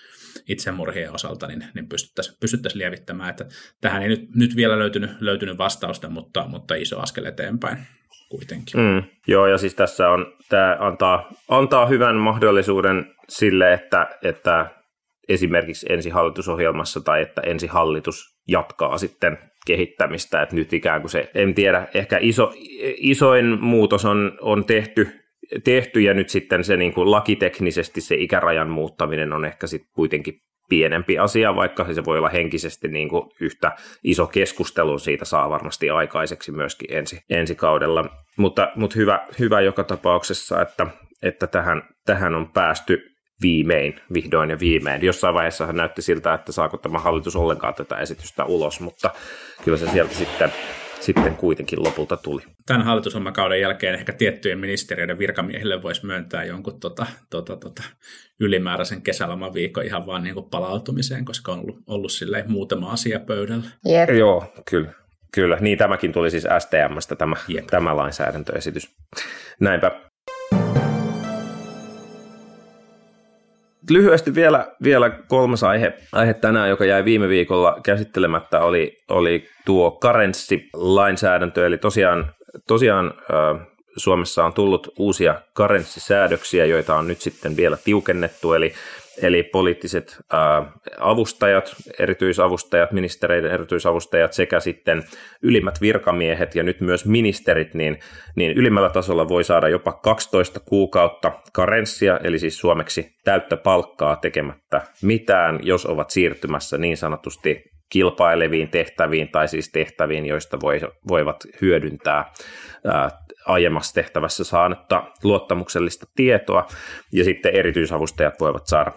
itsemurhien 0.48 1.14
osalta, 1.14 1.46
niin, 1.46 1.64
niin 1.74 1.88
pystyttäisiin, 1.88 2.36
pystyttäisiin 2.40 2.78
lievittämään. 2.78 3.30
Että 3.30 3.44
tähän 3.80 4.02
ei 4.02 4.08
nyt, 4.08 4.34
nyt 4.34 4.56
vielä 4.56 4.78
löytynyt, 4.78 5.10
löytynyt 5.20 5.58
vastausta, 5.58 6.08
mutta, 6.08 6.48
mutta 6.48 6.74
iso 6.74 6.98
askel 6.98 7.24
eteenpäin 7.24 7.78
kuitenkin. 8.28 8.80
Mm, 8.80 9.02
joo, 9.26 9.46
ja 9.46 9.58
siis 9.58 9.74
tässä 9.74 10.08
on, 10.08 10.26
tämä 10.48 10.76
antaa, 10.80 11.32
antaa 11.48 11.86
hyvän 11.86 12.16
mahdollisuuden 12.16 13.14
sille, 13.28 13.72
että, 13.72 14.08
että 14.22 14.79
esimerkiksi 15.28 15.86
ensi 15.88 16.10
hallitusohjelmassa 16.10 17.00
tai 17.00 17.22
että 17.22 17.40
ensi 17.40 17.66
hallitus 17.66 18.24
jatkaa 18.48 18.98
sitten 18.98 19.38
kehittämistä, 19.66 20.42
että 20.42 20.54
nyt 20.54 20.72
ikään 20.72 21.00
kuin 21.00 21.10
se, 21.10 21.30
en 21.34 21.54
tiedä, 21.54 21.88
ehkä 21.94 22.18
iso, 22.20 22.52
isoin 22.96 23.60
muutos 23.60 24.04
on, 24.04 24.38
on 24.40 24.64
tehty, 24.64 25.08
tehty 25.64 26.00
ja 26.00 26.14
nyt 26.14 26.28
sitten 26.28 26.64
se 26.64 26.76
niin 26.76 26.92
kuin 26.92 27.10
lakiteknisesti 27.10 28.00
se 28.00 28.14
ikärajan 28.14 28.70
muuttaminen 28.70 29.32
on 29.32 29.44
ehkä 29.44 29.66
sitten 29.66 29.90
kuitenkin 29.94 30.34
pienempi 30.68 31.18
asia, 31.18 31.56
vaikka 31.56 31.94
se 31.94 32.04
voi 32.04 32.18
olla 32.18 32.28
henkisesti 32.28 32.88
niin 32.88 33.08
kuin 33.08 33.30
yhtä 33.40 33.72
iso 34.04 34.26
keskustelu 34.26 34.98
siitä 34.98 35.24
saa 35.24 35.50
varmasti 35.50 35.90
aikaiseksi 35.90 36.52
myöskin 36.52 36.96
ensi, 36.96 37.20
ensi 37.30 37.54
kaudella. 37.54 38.04
Mutta, 38.38 38.72
mutta 38.76 38.96
hyvä, 38.96 39.26
hyvä 39.38 39.60
joka 39.60 39.84
tapauksessa, 39.84 40.62
että, 40.62 40.86
että 41.22 41.46
tähän, 41.46 41.82
tähän 42.06 42.34
on 42.34 42.52
päästy 42.52 43.09
viimein, 43.42 44.00
vihdoin 44.12 44.50
ja 44.50 44.60
viimein. 44.60 45.04
Jossain 45.04 45.34
vaiheessa 45.34 45.66
hän 45.66 45.76
näytti 45.76 46.02
siltä, 46.02 46.34
että 46.34 46.52
saako 46.52 46.76
tämä 46.76 46.98
hallitus 46.98 47.36
ollenkaan 47.36 47.74
tätä 47.74 47.96
esitystä 47.96 48.44
ulos, 48.44 48.80
mutta 48.80 49.10
kyllä 49.64 49.78
se 49.78 49.90
sieltä 49.90 50.14
sitten, 50.14 50.52
sitten 51.00 51.36
kuitenkin 51.36 51.84
lopulta 51.84 52.16
tuli. 52.16 52.42
Tämän 52.66 52.86
hallitusohjelmakauden 52.86 53.60
jälkeen 53.60 53.94
ehkä 53.94 54.12
tiettyjen 54.12 54.58
ministeriöiden 54.58 55.18
virkamiehille 55.18 55.82
voisi 55.82 56.06
myöntää 56.06 56.44
jonkun 56.44 56.80
tota, 56.80 57.06
tota, 57.30 57.56
tota, 57.56 57.82
ylimääräisen 58.40 59.02
kesälomaviikon 59.02 59.84
ihan 59.84 60.06
vaan 60.06 60.22
niin 60.22 60.34
kuin 60.34 60.50
palautumiseen, 60.50 61.24
koska 61.24 61.52
on 61.52 61.58
ollut, 61.58 61.78
ollut 61.86 62.12
muutama 62.46 62.92
asia 62.92 63.20
pöydällä. 63.20 63.64
Yep. 63.90 64.10
Joo, 64.10 64.52
kyllä. 64.70 64.92
Kyllä, 65.34 65.58
niin 65.60 65.78
tämäkin 65.78 66.12
tuli 66.12 66.30
siis 66.30 66.46
STMstä 66.58 67.16
tämä, 67.16 67.36
yep. 67.54 67.66
tämä 67.66 67.96
lainsäädäntöesitys. 67.96 68.96
Näinpä 69.60 70.09
lyhyesti 73.90 74.34
vielä, 74.34 74.66
vielä 74.82 75.10
kolmas 75.10 75.64
aihe, 75.64 75.92
aihe 76.12 76.34
tänään, 76.34 76.68
joka 76.68 76.84
jäi 76.84 77.04
viime 77.04 77.28
viikolla 77.28 77.80
käsittelemättä, 77.82 78.60
oli, 78.60 78.98
oli 79.08 79.48
tuo 79.64 79.90
karenssilainsäädäntö. 79.90 81.66
Eli 81.66 81.78
tosiaan, 81.78 82.32
tosiaan 82.66 83.14
Suomessa 83.96 84.44
on 84.44 84.52
tullut 84.52 84.94
uusia 84.98 85.34
karenssisäädöksiä, 85.52 86.64
joita 86.64 86.96
on 86.96 87.06
nyt 87.06 87.20
sitten 87.20 87.56
vielä 87.56 87.76
tiukennettu, 87.84 88.52
eli 88.52 88.72
eli 89.22 89.42
poliittiset 89.42 90.16
ää, 90.32 90.72
avustajat, 90.98 91.76
erityisavustajat, 91.98 92.92
ministereiden 92.92 93.50
erityisavustajat 93.50 94.32
sekä 94.32 94.60
sitten 94.60 95.04
ylimmät 95.42 95.80
virkamiehet 95.80 96.54
ja 96.54 96.62
nyt 96.62 96.80
myös 96.80 97.06
ministerit, 97.06 97.74
niin, 97.74 97.98
niin 98.36 98.52
ylimmällä 98.52 98.90
tasolla 98.90 99.28
voi 99.28 99.44
saada 99.44 99.68
jopa 99.68 99.92
12 99.92 100.60
kuukautta 100.60 101.32
karenssia, 101.52 102.20
eli 102.24 102.38
siis 102.38 102.58
suomeksi 102.58 103.16
täyttä 103.24 103.56
palkkaa 103.56 104.16
tekemättä 104.16 104.80
mitään, 105.02 105.58
jos 105.62 105.86
ovat 105.86 106.10
siirtymässä 106.10 106.78
niin 106.78 106.96
sanotusti 106.96 107.62
kilpaileviin 107.88 108.68
tehtäviin 108.68 109.28
tai 109.28 109.48
siis 109.48 109.72
tehtäviin, 109.72 110.26
joista 110.26 110.58
voi, 110.60 110.80
voivat 111.08 111.36
hyödyntää 111.60 112.32
ää, 112.84 113.10
aiemmassa 113.46 113.94
tehtävässä 113.94 114.44
saanutta 114.44 115.04
luottamuksellista 115.24 116.06
tietoa, 116.16 116.66
ja 117.12 117.24
sitten 117.24 117.54
erityisavustajat 117.54 118.34
voivat 118.40 118.66
saada 118.66 118.92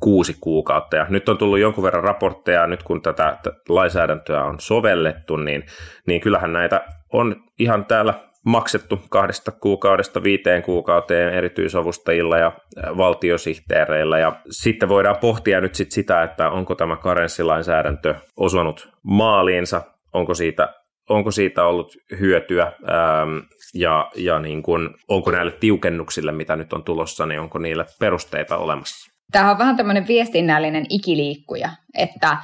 kuusi 0.00 0.36
kuukautta. 0.40 0.96
Ja 0.96 1.06
nyt 1.08 1.28
on 1.28 1.38
tullut 1.38 1.58
jonkun 1.58 1.84
verran 1.84 2.04
raportteja, 2.04 2.66
nyt 2.66 2.82
kun 2.82 3.02
tätä 3.02 3.38
lainsäädäntöä 3.68 4.44
on 4.44 4.60
sovellettu, 4.60 5.36
niin, 5.36 5.64
niin 6.06 6.20
kyllähän 6.20 6.52
näitä 6.52 6.84
on 7.12 7.36
ihan 7.58 7.84
täällä 7.84 8.14
maksettu 8.44 9.00
kahdesta 9.08 9.50
kuukaudesta 9.50 10.22
viiteen 10.22 10.62
kuukauteen 10.62 11.34
erityisavustajilla 11.34 12.38
ja 12.38 12.52
valtiosihteereillä. 12.96 14.18
Ja 14.18 14.40
sitten 14.50 14.88
voidaan 14.88 15.16
pohtia 15.16 15.60
nyt 15.60 15.74
sit 15.74 15.92
sitä, 15.92 16.22
että 16.22 16.50
onko 16.50 16.74
tämä 16.74 16.96
karenssilainsäädäntö 16.96 18.14
osunut 18.36 18.88
maaliinsa, 19.02 19.82
onko 20.12 20.34
siitä 20.34 20.74
onko 21.08 21.30
siitä 21.30 21.64
ollut 21.64 21.96
hyötyä 22.20 22.62
ähm, 22.64 23.38
ja, 23.74 24.10
ja 24.16 24.38
niin 24.38 24.62
kuin, 24.62 24.88
onko 25.08 25.30
näille 25.30 25.52
tiukennuksille, 25.52 26.32
mitä 26.32 26.56
nyt 26.56 26.72
on 26.72 26.84
tulossa, 26.84 27.26
niin 27.26 27.40
onko 27.40 27.58
niille 27.58 27.86
perusteita 28.00 28.56
olemassa? 28.56 29.17
Tämä 29.32 29.50
on 29.50 29.58
vähän 29.58 29.76
tämmöinen 29.76 30.06
viestinnällinen 30.06 30.86
ikiliikkuja, 30.88 31.70
että 31.94 32.36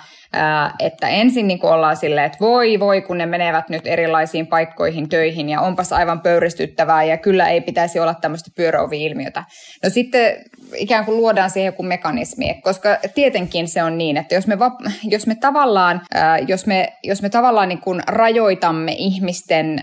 että 0.78 1.08
ensin 1.08 1.48
niin 1.48 1.66
ollaan 1.66 1.96
silleen, 1.96 2.26
että 2.26 2.38
voi 2.40 2.80
voi, 2.80 3.02
kun 3.02 3.18
ne 3.18 3.26
menevät 3.26 3.68
nyt 3.68 3.86
erilaisiin 3.86 4.46
paikkoihin 4.46 5.08
töihin 5.08 5.48
ja 5.48 5.60
onpas 5.60 5.92
aivan 5.92 6.20
pöyristyttävää 6.20 7.04
ja 7.04 7.16
kyllä 7.16 7.48
ei 7.48 7.60
pitäisi 7.60 8.00
olla 8.00 8.14
tämmöistä 8.14 8.50
pyöräovi-ilmiötä. 8.56 9.44
No 9.82 9.90
sitten 9.90 10.36
ikään 10.76 11.04
kuin 11.04 11.16
luodaan 11.16 11.50
siihen 11.50 11.66
joku 11.66 11.82
mekanismi, 11.82 12.60
koska 12.62 12.88
tietenkin 13.14 13.68
se 13.68 13.82
on 13.82 13.98
niin, 13.98 14.16
että 14.16 14.34
jos 14.34 14.46
me, 14.46 14.56
jos 15.04 15.26
me 15.26 15.34
tavallaan, 15.34 16.00
jos 16.48 16.66
me, 16.66 16.92
jos 17.02 17.22
me 17.22 17.30
tavallaan 17.30 17.68
niin 17.68 17.80
kuin 17.80 18.02
rajoitamme 18.06 18.94
ihmisten 18.98 19.80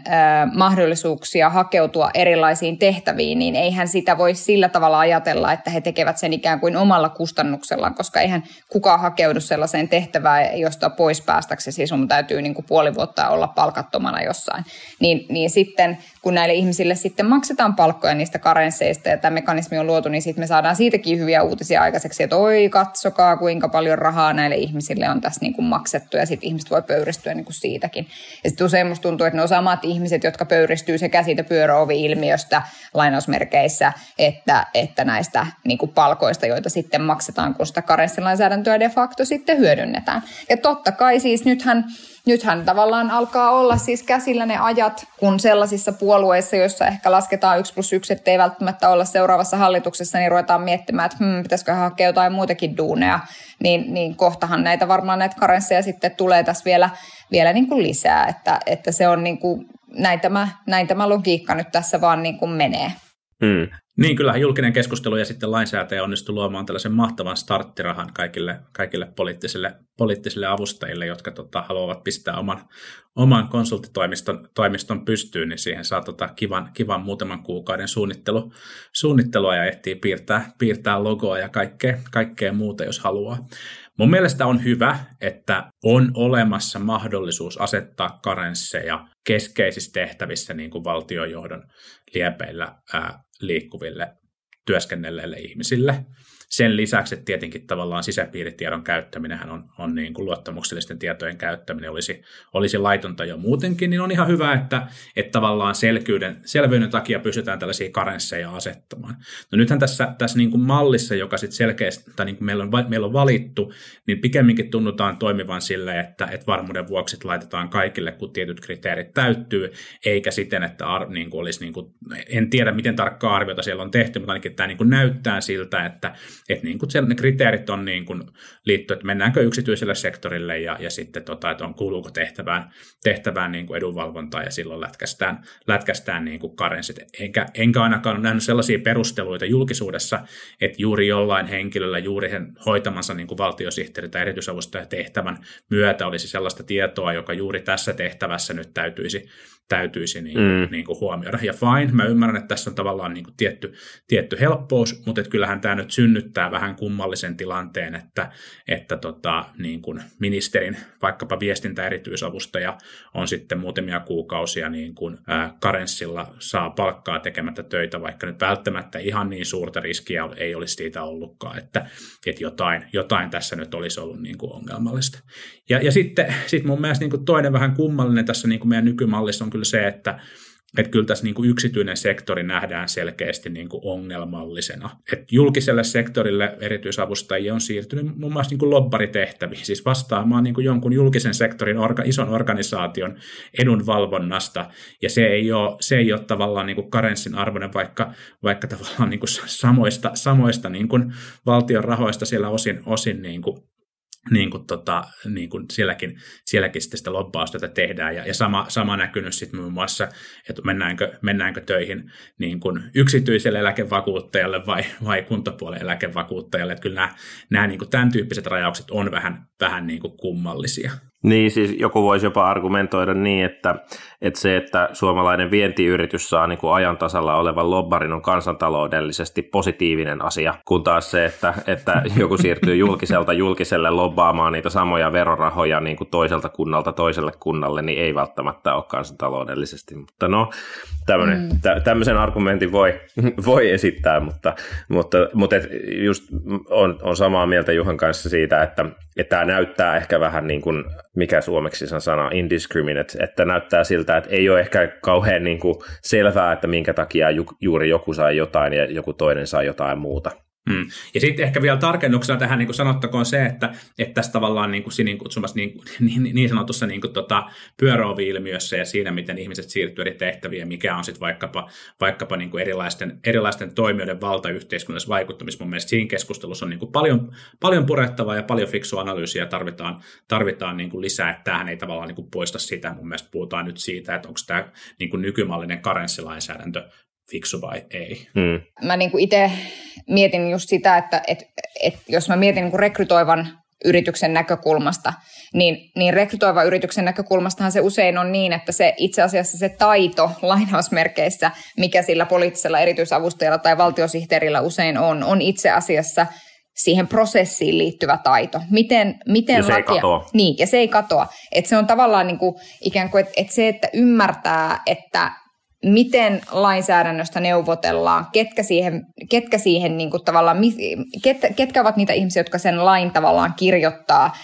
mahdollisuuksia 0.55 1.49
hakeutua 1.49 2.09
erilaisiin 2.13 2.77
tehtäviin, 2.77 3.39
niin 3.39 3.55
eihän 3.55 3.87
sitä 3.87 4.17
voi 4.17 4.35
sillä 4.35 4.69
tavalla 4.69 4.99
ajatella, 4.99 5.53
että 5.53 5.69
he 5.71 5.81
tekevät 5.81 6.17
sen 6.17 6.33
ikään 6.33 6.59
kuin 6.59 6.77
omalla 6.77 7.09
kustannuksellaan, 7.09 7.95
koska 7.95 8.21
eihän 8.21 8.43
kukaan 8.71 8.99
hakeudu 8.99 9.39
sellaiseen 9.51 9.89
tehtävään, 9.89 10.59
josta 10.59 10.89
pois 10.89 11.21
päästäksesi 11.21 11.87
sun 11.87 12.07
täytyy 12.07 12.41
niin 12.41 12.53
kuin 12.53 12.65
puoli 12.65 12.95
vuotta 12.95 13.29
olla 13.29 13.47
palkattomana 13.47 14.23
jossain. 14.23 14.63
Niin, 14.99 15.25
niin 15.29 15.49
sitten 15.49 15.97
kun 16.21 16.33
näille 16.33 16.53
ihmisille 16.53 16.95
sitten 16.95 17.25
maksetaan 17.25 17.75
palkkoja 17.75 18.15
niistä 18.15 18.39
karensseista 18.39 19.09
ja 19.09 19.17
tämä 19.17 19.33
mekanismi 19.33 19.79
on 19.79 19.87
luotu, 19.87 20.09
niin 20.09 20.21
sitten 20.21 20.41
me 20.41 20.47
saadaan 20.47 20.75
siitäkin 20.75 21.19
hyviä 21.19 21.43
uutisia 21.43 21.81
aikaiseksi, 21.81 22.23
että 22.23 22.35
oi 22.35 22.69
katsokaa 22.69 23.37
kuinka 23.37 23.69
paljon 23.69 23.97
rahaa 23.97 24.33
näille 24.33 24.55
ihmisille 24.55 25.09
on 25.09 25.21
tässä 25.21 25.41
niin 25.41 25.53
kuin 25.53 25.65
maksettu 25.65 26.17
ja 26.17 26.25
sitten 26.25 26.47
ihmiset 26.47 26.71
voi 26.71 26.81
pöyristyä 26.81 27.33
niin 27.33 27.45
kuin 27.45 27.53
siitäkin. 27.53 28.07
Ja 28.43 28.49
sitten 28.49 28.65
usein 28.65 28.87
musta 28.87 29.01
tuntuu, 29.03 29.27
että 29.27 29.37
ne 29.37 29.41
on 29.41 29.47
samat 29.47 29.85
ihmiset, 29.85 30.23
jotka 30.23 30.45
pöyristyy 30.45 30.97
sekä 30.97 31.23
siitä 31.23 31.43
pyöräovi-ilmiöstä 31.43 32.61
lainausmerkeissä, 32.93 33.93
että, 34.19 34.65
että 34.73 35.05
näistä 35.05 35.47
niin 35.65 35.77
kuin 35.77 35.91
palkoista, 35.91 36.45
joita 36.45 36.69
sitten 36.69 37.01
maksetaan, 37.01 37.55
kun 37.55 37.67
sitä 37.67 37.81
karenssilainsäädäntöä 37.81 38.79
de 38.79 38.89
facto 38.89 39.25
sitten 39.25 39.57
hyödynnetään. 39.57 40.21
Ja 40.49 40.57
totta 40.57 40.91
kai 40.91 41.19
siis 41.19 41.45
nythän 41.45 41.85
nythän 42.25 42.65
tavallaan 42.65 43.11
alkaa 43.11 43.51
olla 43.51 43.77
siis 43.77 44.03
käsillä 44.03 44.45
ne 44.45 44.57
ajat, 44.57 45.07
kun 45.19 45.39
sellaisissa 45.39 45.91
puolueissa, 45.91 46.55
joissa 46.55 46.87
ehkä 46.87 47.11
lasketaan 47.11 47.59
1 47.59 47.73
plus 47.73 47.93
1, 47.93 48.13
ettei 48.13 48.37
välttämättä 48.37 48.89
olla 48.89 49.05
seuraavassa 49.05 49.57
hallituksessa, 49.57 50.17
niin 50.17 50.31
ruvetaan 50.31 50.61
miettimään, 50.61 51.05
että 51.05 51.17
hmm, 51.19 51.43
pitäisikö 51.43 51.73
hakea 51.73 52.07
jotain 52.07 52.33
muitakin 52.33 52.77
duuneja, 52.77 53.19
niin, 53.63 53.93
niin 53.93 54.15
kohtahan 54.15 54.63
näitä 54.63 54.87
varmaan 54.87 55.19
näitä 55.19 55.35
karensseja 55.39 55.83
sitten 55.83 56.15
tulee 56.15 56.43
tässä 56.43 56.65
vielä, 56.65 56.89
vielä 57.31 57.53
niin 57.53 57.67
kuin 57.67 57.83
lisää, 57.83 58.25
että, 58.25 58.59
että 58.65 58.91
se 58.91 59.07
on 59.07 59.23
niin 59.23 59.37
kuin, 59.37 59.65
näin, 59.97 60.19
tämä, 60.19 60.47
näin 60.65 60.87
tämä 60.87 61.09
logiikka 61.09 61.55
nyt 61.55 61.71
tässä 61.71 62.01
vaan 62.01 62.23
niin 62.23 62.37
kuin 62.37 62.51
menee. 62.51 62.91
Hmm. 63.45 63.67
Niin, 63.97 64.15
kyllähän 64.15 64.41
julkinen 64.41 64.73
keskustelu 64.73 65.15
ja 65.15 65.25
sitten 65.25 65.51
lainsäätäjä 65.51 66.03
onnistui 66.03 66.33
luomaan 66.33 66.65
tällaisen 66.65 66.91
mahtavan 66.91 67.37
starttirahan 67.37 68.13
kaikille, 68.13 68.59
kaikille 68.73 69.07
poliittisille, 69.15 69.75
poliittisille 69.97 70.47
avustajille, 70.47 71.05
jotka 71.05 71.31
tota, 71.31 71.61
haluavat 71.61 72.03
pistää 72.03 72.37
oman, 72.37 72.61
oman 73.15 73.47
konsulttitoimiston 73.47 74.49
toimiston 74.55 75.05
pystyyn, 75.05 75.49
niin 75.49 75.59
siihen 75.59 75.85
saa 75.85 76.01
tota, 76.01 76.27
kivan, 76.35 76.69
kivan 76.73 77.01
muutaman 77.01 77.43
kuukauden 77.43 77.87
suunnittelu, 77.87 78.53
suunnittelua 78.93 79.55
ja 79.55 79.65
ehtii 79.65 79.95
piirtää, 79.95 80.51
piirtää 80.57 81.03
logoa 81.03 81.39
ja 81.39 81.49
kaikkea, 81.49 81.97
kaikkea 82.11 82.53
muuta, 82.53 82.83
jos 82.83 82.99
haluaa. 82.99 83.47
Mun 83.97 84.09
mielestä 84.09 84.45
on 84.45 84.63
hyvä, 84.63 84.99
että 85.21 85.71
on 85.83 86.11
olemassa 86.13 86.79
mahdollisuus 86.79 87.57
asettaa 87.57 88.19
karensseja 88.23 89.07
keskeisissä 89.27 89.91
tehtävissä 89.93 90.53
niin 90.53 90.71
kuin 90.71 90.83
valtiojohdon 90.83 91.63
liepeillä 92.13 92.75
ää, 92.93 93.23
liikkuville 93.41 94.13
työskennelleille 94.65 95.37
ihmisille. 95.39 96.05
Sen 96.51 96.77
lisäksi, 96.77 97.15
että 97.15 97.25
tietenkin 97.25 97.67
tavallaan 97.67 98.03
sisäpiiritiedon 98.03 98.83
käyttäminen 98.83 99.49
on, 99.49 99.63
on 99.77 99.95
niin 99.95 100.13
kuin 100.13 100.25
luottamuksellisten 100.25 100.99
tietojen 100.99 101.37
käyttäminen 101.37 101.91
olisi, 101.91 102.21
olisi 102.53 102.77
laitonta 102.77 103.25
jo 103.25 103.37
muutenkin, 103.37 103.89
niin 103.89 104.01
on 104.01 104.11
ihan 104.11 104.27
hyvä, 104.27 104.53
että, 104.53 104.87
että 105.15 105.31
tavallaan 105.31 105.75
selkyyden, 105.75 106.37
selvyyden 106.45 106.89
takia 106.89 107.19
pystytään 107.19 107.59
tällaisia 107.59 107.91
karensseja 107.91 108.55
asettamaan. 108.55 109.15
No 109.51 109.57
nythän 109.57 109.79
tässä, 109.79 110.15
tässä 110.17 110.37
niin 110.37 110.51
kuin 110.51 110.61
mallissa, 110.61 111.15
joka 111.15 111.37
sitten 111.37 111.57
selkeästi, 111.57 112.11
tai 112.15 112.25
niin 112.25 112.37
kuin 112.37 112.45
meillä, 112.45 112.63
on, 112.63 112.71
meillä 112.87 113.07
on 113.07 113.13
valittu, 113.13 113.73
niin 114.07 114.21
pikemminkin 114.21 114.71
tunnutaan 114.71 115.17
toimivan 115.17 115.61
sille, 115.61 115.99
että, 115.99 116.25
että 116.25 116.47
varmuuden 116.47 116.87
vuoksi 116.87 117.17
laitetaan 117.23 117.69
kaikille, 117.69 118.11
kun 118.11 118.33
tietyt 118.33 118.59
kriteerit 118.59 119.13
täyttyy, 119.13 119.71
eikä 120.05 120.31
siten, 120.31 120.63
että 120.63 120.87
ar, 120.87 121.09
niin 121.09 121.29
kuin 121.29 121.41
olisi, 121.41 121.61
niin 121.61 121.73
kuin, 121.73 121.93
en 122.29 122.49
tiedä 122.49 122.71
miten 122.71 122.95
tarkkaa 122.95 123.35
arviota 123.35 123.63
siellä 123.63 123.83
on 123.83 123.91
tehty, 123.91 124.19
mutta 124.19 124.31
ainakin 124.31 124.55
tämä 124.55 124.67
niin 124.67 124.77
kuin 124.77 124.89
näyttää 124.89 125.41
siltä, 125.41 125.85
että 125.85 126.15
että 126.53 126.65
niin 126.65 126.79
kuin 126.79 126.89
ne 127.07 127.15
kriteerit 127.15 127.69
on 127.69 127.85
niin 127.85 128.05
kuin 128.05 128.23
liittyy, 128.65 128.93
että 128.93 129.05
mennäänkö 129.05 129.41
yksityiselle 129.41 129.95
sektorille 129.95 130.59
ja, 130.59 130.77
ja 130.79 130.89
sitten 130.89 131.23
tota, 131.23 131.51
että 131.51 131.65
on, 131.65 131.73
kuuluuko 131.73 132.11
tehtävään, 132.11 132.71
tehtävään 133.03 133.51
niin 133.51 133.67
kuin 133.67 133.77
edunvalvontaa 133.77 134.43
ja 134.43 134.51
silloin 134.51 134.81
lätkästään, 134.81 135.43
lätkästään 135.67 136.25
niin 136.25 136.39
kuin 136.39 136.55
karensit. 136.55 136.97
Enkä, 137.19 137.45
enkä 137.53 137.83
ainakaan 137.83 138.15
ole 138.15 138.23
nähnyt 138.23 138.43
sellaisia 138.43 138.79
perusteluita 138.79 139.45
julkisuudessa, 139.45 140.19
että 140.61 140.81
juuri 140.81 141.07
jollain 141.07 141.45
henkilöllä 141.45 141.99
juuri 141.99 142.29
sen 142.29 142.53
hoitamansa 142.65 143.13
niin 143.13 143.27
kuin 143.27 143.37
valtiosihteeri 143.37 144.09
tai 144.09 144.21
erityisavustaja 144.21 144.85
tehtävän 144.85 145.37
myötä 145.69 146.07
olisi 146.07 146.27
sellaista 146.27 146.63
tietoa, 146.63 147.13
joka 147.13 147.33
juuri 147.33 147.61
tässä 147.61 147.93
tehtävässä 147.93 148.53
nyt 148.53 148.73
täytyisi, 148.73 149.29
täytyisi 149.71 150.21
niin, 150.21 150.37
mm. 150.37 150.67
niin 150.71 150.85
kuin 150.85 150.99
huomioida. 150.99 151.39
Ja 151.41 151.53
fine, 151.53 151.91
mä 151.91 152.05
ymmärrän, 152.05 152.37
että 152.37 152.47
tässä 152.47 152.69
on 152.69 152.75
tavallaan 152.75 153.13
niin 153.13 153.23
kuin 153.23 153.33
tietty, 153.37 153.73
tietty 154.07 154.37
helppous, 154.39 155.05
mutta 155.05 155.21
että 155.21 155.31
kyllähän 155.31 155.61
tämä 155.61 155.75
nyt 155.75 155.91
synnyttää 155.91 156.51
vähän 156.51 156.75
kummallisen 156.75 157.37
tilanteen, 157.37 157.95
että, 157.95 158.31
että 158.67 158.97
tota, 158.97 159.45
niin 159.57 159.81
kuin 159.81 160.01
ministerin 160.19 160.77
vaikkapa 161.01 161.39
viestintäerityisavustaja 161.39 162.77
on 163.13 163.27
sitten 163.27 163.59
muutamia 163.59 163.99
kuukausia 163.99 164.69
niin 164.69 164.95
kuin, 164.95 165.17
ää, 165.27 165.53
karenssilla 165.61 166.33
saa 166.39 166.69
palkkaa 166.69 167.19
tekemättä 167.19 167.63
töitä, 167.63 168.01
vaikka 168.01 168.27
nyt 168.27 168.41
välttämättä 168.41 168.99
ihan 168.99 169.29
niin 169.29 169.45
suurta 169.45 169.79
riskiä 169.79 170.29
ei 170.37 170.55
olisi 170.55 170.73
siitä 170.75 171.03
ollutkaan, 171.03 171.57
että, 171.57 171.85
että 172.27 172.43
jotain, 172.43 172.85
jotain 172.93 173.29
tässä 173.29 173.55
nyt 173.55 173.73
olisi 173.73 173.99
ollut 173.99 174.21
niin 174.21 174.37
kuin 174.37 174.53
ongelmallista. 174.53 175.19
Ja, 175.69 175.79
ja 175.81 175.91
sitten 175.91 176.33
sit 176.45 176.63
mun 176.63 176.81
mielestä 176.81 177.03
niin 177.03 177.09
kuin 177.09 177.25
toinen 177.25 177.53
vähän 177.53 177.75
kummallinen 177.75 178.25
tässä 178.25 178.47
niin 178.47 178.59
kuin 178.59 178.69
meidän 178.69 178.85
nykymallissa 178.85 179.45
on 179.45 179.51
kyllä 179.51 179.60
se, 179.65 179.87
että 179.87 180.19
että 180.77 180.91
kyllä 180.91 181.05
tässä 181.05 181.23
niin 181.23 181.35
kuin 181.35 181.49
yksityinen 181.49 181.97
sektori 181.97 182.43
nähdään 182.43 182.89
selkeästi 182.89 183.49
niin 183.49 183.69
kuin 183.69 183.81
ongelmallisena. 183.85 184.89
Et 185.13 185.31
julkiselle 185.31 185.83
sektorille 185.83 186.57
erityisavustajia 186.59 187.53
on 187.53 187.61
siirtynyt 187.61 188.17
muun 188.17 188.33
muassa 188.33 188.49
niin 188.51 188.59
kuin 188.59 188.69
lobbaritehtäviin, 188.69 189.65
siis 189.65 189.85
vastaamaan 189.85 190.43
niin 190.43 190.53
kuin 190.53 190.65
jonkun 190.65 190.93
julkisen 190.93 191.33
sektorin 191.33 191.77
orga, 191.77 192.03
ison 192.05 192.29
organisaation 192.29 193.17
edunvalvonnasta, 193.59 194.69
ja 195.01 195.09
se 195.09 195.25
ei 195.27 195.51
ole, 195.51 195.77
se 195.81 195.97
ei 195.97 196.13
ole 196.13 196.21
tavallaan 196.27 196.65
niin 196.65 196.75
kuin 196.75 196.91
karenssin 196.91 197.35
arvoinen, 197.35 197.73
vaikka, 197.73 198.13
vaikka 198.43 198.67
tavallaan 198.67 199.09
niin 199.09 199.19
kuin 199.19 199.29
samoista, 199.45 200.11
samoista 200.13 200.69
niin 200.69 200.87
kuin 200.87 201.13
valtion 201.45 201.83
rahoista 201.83 202.25
siellä 202.25 202.49
osin, 202.49 202.79
osin 202.85 203.21
niin 203.21 203.41
kuin 203.41 203.70
niin 204.29 204.51
kuin 204.51 204.67
tota, 204.67 205.03
niin 205.29 205.49
kuin 205.49 205.65
sielläkin, 205.71 206.19
sielläkin 206.45 206.81
sitten 206.81 206.97
sitä 206.97 207.13
lobbausta 207.13 207.67
tehdään. 207.67 208.15
Ja, 208.15 208.25
ja 208.27 208.33
sama, 208.33 208.65
sama 208.69 208.97
näkynyt 208.97 209.33
sitten 209.33 209.59
muun 209.59 209.73
muassa, 209.73 210.09
että 210.49 210.61
mennäänkö, 210.61 211.17
mennäänkö 211.21 211.61
töihin 211.61 212.11
niin 212.37 212.59
kuin 212.59 212.83
yksityiselle 212.95 213.59
eläkevakuuttajalle 213.59 214.65
vai, 214.65 214.83
vai 215.03 215.23
kuntapuolen 215.23 215.81
eläkevakuuttajalle. 215.81 216.73
Että 216.73 216.83
kyllä 216.83 216.95
nämä, 216.95 217.15
nämä 217.49 217.67
niin 217.67 217.79
kuin 217.79 217.89
tämän 217.89 218.11
tyyppiset 218.11 218.45
rajaukset 218.47 218.91
on 218.91 219.11
vähän, 219.11 219.45
vähän 219.59 219.87
niin 219.87 219.99
kuin 219.99 220.17
kummallisia. 220.17 220.91
Niin, 221.23 221.51
siis 221.51 221.75
joku 221.79 222.03
voisi 222.03 222.25
jopa 222.25 222.49
argumentoida 222.49 223.13
niin, 223.13 223.45
että, 223.45 223.75
että 224.21 224.39
se, 224.39 224.57
että 224.57 224.89
suomalainen 224.93 225.51
vientiyritys 225.51 226.29
saa 226.29 226.47
niin 226.47 226.59
kuin 226.59 226.73
ajan 226.73 226.97
tasalla 226.97 227.35
olevan 227.35 227.71
lobbarin 227.71 228.13
on 228.13 228.21
kansantaloudellisesti 228.21 229.41
positiivinen 229.41 230.25
asia, 230.25 230.53
kun 230.65 230.83
taas 230.83 231.11
se, 231.11 231.25
että, 231.25 231.53
että 231.67 232.01
joku 232.19 232.37
siirtyy 232.37 232.75
julkiselta 232.75 233.33
julkiselle 233.33 233.89
lobbaamaan 233.89 234.53
niitä 234.53 234.69
samoja 234.69 235.11
verorahoja 235.11 235.79
niin 235.79 235.97
kuin 235.97 236.09
toiselta 236.09 236.49
kunnalta 236.49 236.91
toiselle 236.91 237.31
kunnalle, 237.39 237.81
niin 237.81 237.99
ei 237.99 238.15
välttämättä 238.15 238.75
ole 238.75 238.83
kansantaloudellisesti. 238.87 239.95
Mutta 239.95 240.27
no, 240.27 240.49
tämmönen, 241.05 241.41
mm. 241.41 241.61
tä, 241.61 241.79
tämmöisen 241.79 242.17
argumentin 242.17 242.71
voi, 242.71 243.01
voi 243.45 243.69
esittää, 243.69 244.19
mutta, 244.19 244.55
mutta, 244.89 245.17
mutta 245.33 245.55
et 245.55 245.69
just 246.03 246.23
on, 246.69 246.99
on 247.01 247.15
samaa 247.15 247.45
mieltä 247.45 247.71
Juhan 247.71 247.97
kanssa 247.97 248.29
siitä, 248.29 248.63
että, 248.63 248.85
että 249.17 249.29
tämä 249.29 249.45
näyttää 249.45 249.97
ehkä 249.97 250.19
vähän 250.19 250.47
niin 250.47 250.61
kuin 250.61 250.83
mikä 251.15 251.41
suomeksi 251.41 251.87
sen 251.87 252.01
sana, 252.01 252.29
indiscriminate, 252.33 253.23
että 253.23 253.45
näyttää 253.45 253.83
siltä, 253.83 254.17
että 254.17 254.29
ei 254.29 254.49
ole 254.49 254.59
ehkä 254.59 254.87
kauhean 254.87 255.43
niin 255.43 255.59
kuin 255.59 255.75
selvää, 256.01 256.53
että 256.53 256.67
minkä 256.67 256.93
takia 256.93 257.31
ju, 257.31 257.45
juuri 257.61 257.89
joku 257.89 258.13
sai 258.13 258.37
jotain 258.37 258.73
ja 258.73 258.85
joku 258.85 259.13
toinen 259.13 259.47
sai 259.47 259.65
jotain 259.65 259.97
muuta. 259.97 260.31
Hmm. 260.69 260.85
Ja 261.13 261.21
sitten 261.21 261.45
ehkä 261.45 261.61
vielä 261.61 261.77
tarkennuksena 261.77 262.39
tähän 262.39 262.59
niin 262.59 262.67
kuin 262.67 262.75
sanottakoon 262.75 263.25
se, 263.25 263.45
että, 263.45 263.73
että 263.99 264.13
tässä 264.13 264.31
tavallaan 264.31 264.71
niin 264.71 264.83
kuin, 264.83 264.93
niin 265.03 265.17
kutsumassa 265.17 265.55
niin, 265.55 265.81
niin, 265.99 266.35
niin 266.35 266.49
sanotussa 266.49 266.87
niin 266.87 267.01
kuin, 267.01 267.13
tota, 267.13 267.43
pyöröovi-ilmiössä 267.77 268.77
ja 268.77 268.85
siinä, 268.85 269.11
miten 269.11 269.37
ihmiset 269.37 269.69
siirtyy 269.69 270.01
eri 270.01 270.13
tehtäviin, 270.13 270.67
mikä 270.67 270.97
on 270.97 271.03
sitten 271.03 271.19
vaikkapa, 271.19 271.69
vaikkapa 271.99 272.37
niin 272.37 272.49
kuin 272.49 272.61
erilaisten, 272.61 273.19
erilaisten 273.23 273.75
toimijoiden 273.75 274.21
valta 274.21 274.49
yhteiskunnassa 274.49 275.09
vaikuttamista. 275.09 275.63
Mun 275.63 275.69
mielestä 275.69 275.89
siinä 275.89 276.09
keskustelussa 276.09 276.65
on 276.65 276.69
niin 276.69 276.79
kuin 276.79 276.91
paljon, 276.91 277.35
paljon 277.59 277.85
purettavaa 277.85 278.35
ja 278.35 278.43
paljon 278.43 278.69
fiksua 278.69 279.01
analyysiä 279.01 279.45
tarvitaan, 279.45 280.01
tarvitaan 280.27 280.77
niin 280.77 280.89
kuin 280.89 281.01
lisää, 281.01 281.29
että 281.29 281.43
tämähän 281.43 281.69
ei 281.69 281.77
tavallaan 281.77 282.07
niin 282.07 282.15
kuin 282.15 282.31
poista 282.31 282.59
sitä. 282.59 282.93
Mun 282.93 283.07
mielestä 283.07 283.29
puhutaan 283.31 283.65
nyt 283.65 283.77
siitä, 283.77 284.15
että 284.15 284.27
onko 284.27 284.39
tämä 284.47 284.67
niin 284.99 285.09
kuin 285.09 285.21
nykymallinen 285.21 285.81
karenssilainsäädäntö 285.81 286.89
fiksu 287.31 287.61
vai 287.61 287.85
ei. 287.91 288.27
Mm. 288.35 288.85
Mä 288.87 288.97
niin 288.97 289.19
itse 289.19 289.51
mietin 290.09 290.51
just 290.51 290.69
sitä, 290.69 290.97
että 290.97 291.21
et, 291.27 291.43
et 291.83 291.95
jos 292.07 292.29
mä 292.29 292.35
mietin 292.35 292.63
niin 292.63 292.79
rekrytoivan 292.79 293.61
yrityksen 293.85 294.33
näkökulmasta, 294.33 295.13
niin, 295.53 295.91
niin 295.95 296.13
rekrytoivan 296.13 296.67
yrityksen 296.67 297.05
näkökulmastahan 297.05 297.71
se 297.71 297.81
usein 297.81 298.17
on 298.17 298.31
niin, 298.31 298.53
että 298.53 298.71
se 298.71 298.93
itse 298.97 299.21
asiassa 299.21 299.57
se 299.57 299.69
taito 299.69 300.31
lainausmerkeissä, 300.41 301.51
mikä 301.77 302.01
sillä 302.01 302.25
poliittisella 302.25 302.79
erityisavustajalla 302.79 303.57
tai 303.57 303.77
valtiosihteerillä 303.77 304.61
usein 304.61 304.97
on, 304.97 305.23
on 305.23 305.41
itse 305.41 305.71
asiassa 305.71 306.25
siihen 306.75 307.07
prosessiin 307.07 307.77
liittyvä 307.77 308.17
taito. 308.23 308.61
Miten, 308.69 309.19
miten 309.27 309.55
ja 309.55 309.63
se 309.63 309.69
lakia, 309.69 309.77
ei 309.77 309.83
katoa. 309.83 310.29
Niin, 310.33 310.55
ja 310.57 310.67
se 310.67 310.77
ei 310.77 310.87
katoa. 310.87 311.27
Et 311.51 311.65
se 311.65 311.77
on 311.77 311.87
tavallaan 311.87 312.27
niin 312.27 312.37
kuin, 312.37 312.55
ikään 312.81 313.09
kuin, 313.09 313.21
että 313.21 313.33
et 313.37 313.51
se, 313.51 313.67
että 313.67 313.89
ymmärtää, 313.93 314.81
että 314.85 315.31
miten 315.85 316.41
lainsäädännöstä 316.51 317.39
neuvotellaan, 317.39 318.27
ketkä 318.33 318.63
siihen, 318.63 319.05
ketkä 319.29 319.57
siihen 319.57 319.97
niin 319.97 320.11
kuin 320.11 320.25
tavallaan, 320.25 320.57
ketkä, 321.23 321.49
ketkä 321.53 321.81
ovat 321.81 321.97
niitä 321.97 322.13
ihmisiä, 322.13 322.39
jotka 322.39 322.57
sen 322.57 322.85
lain 322.85 323.11
tavallaan 323.11 323.53
kirjoittaa, 323.57 324.37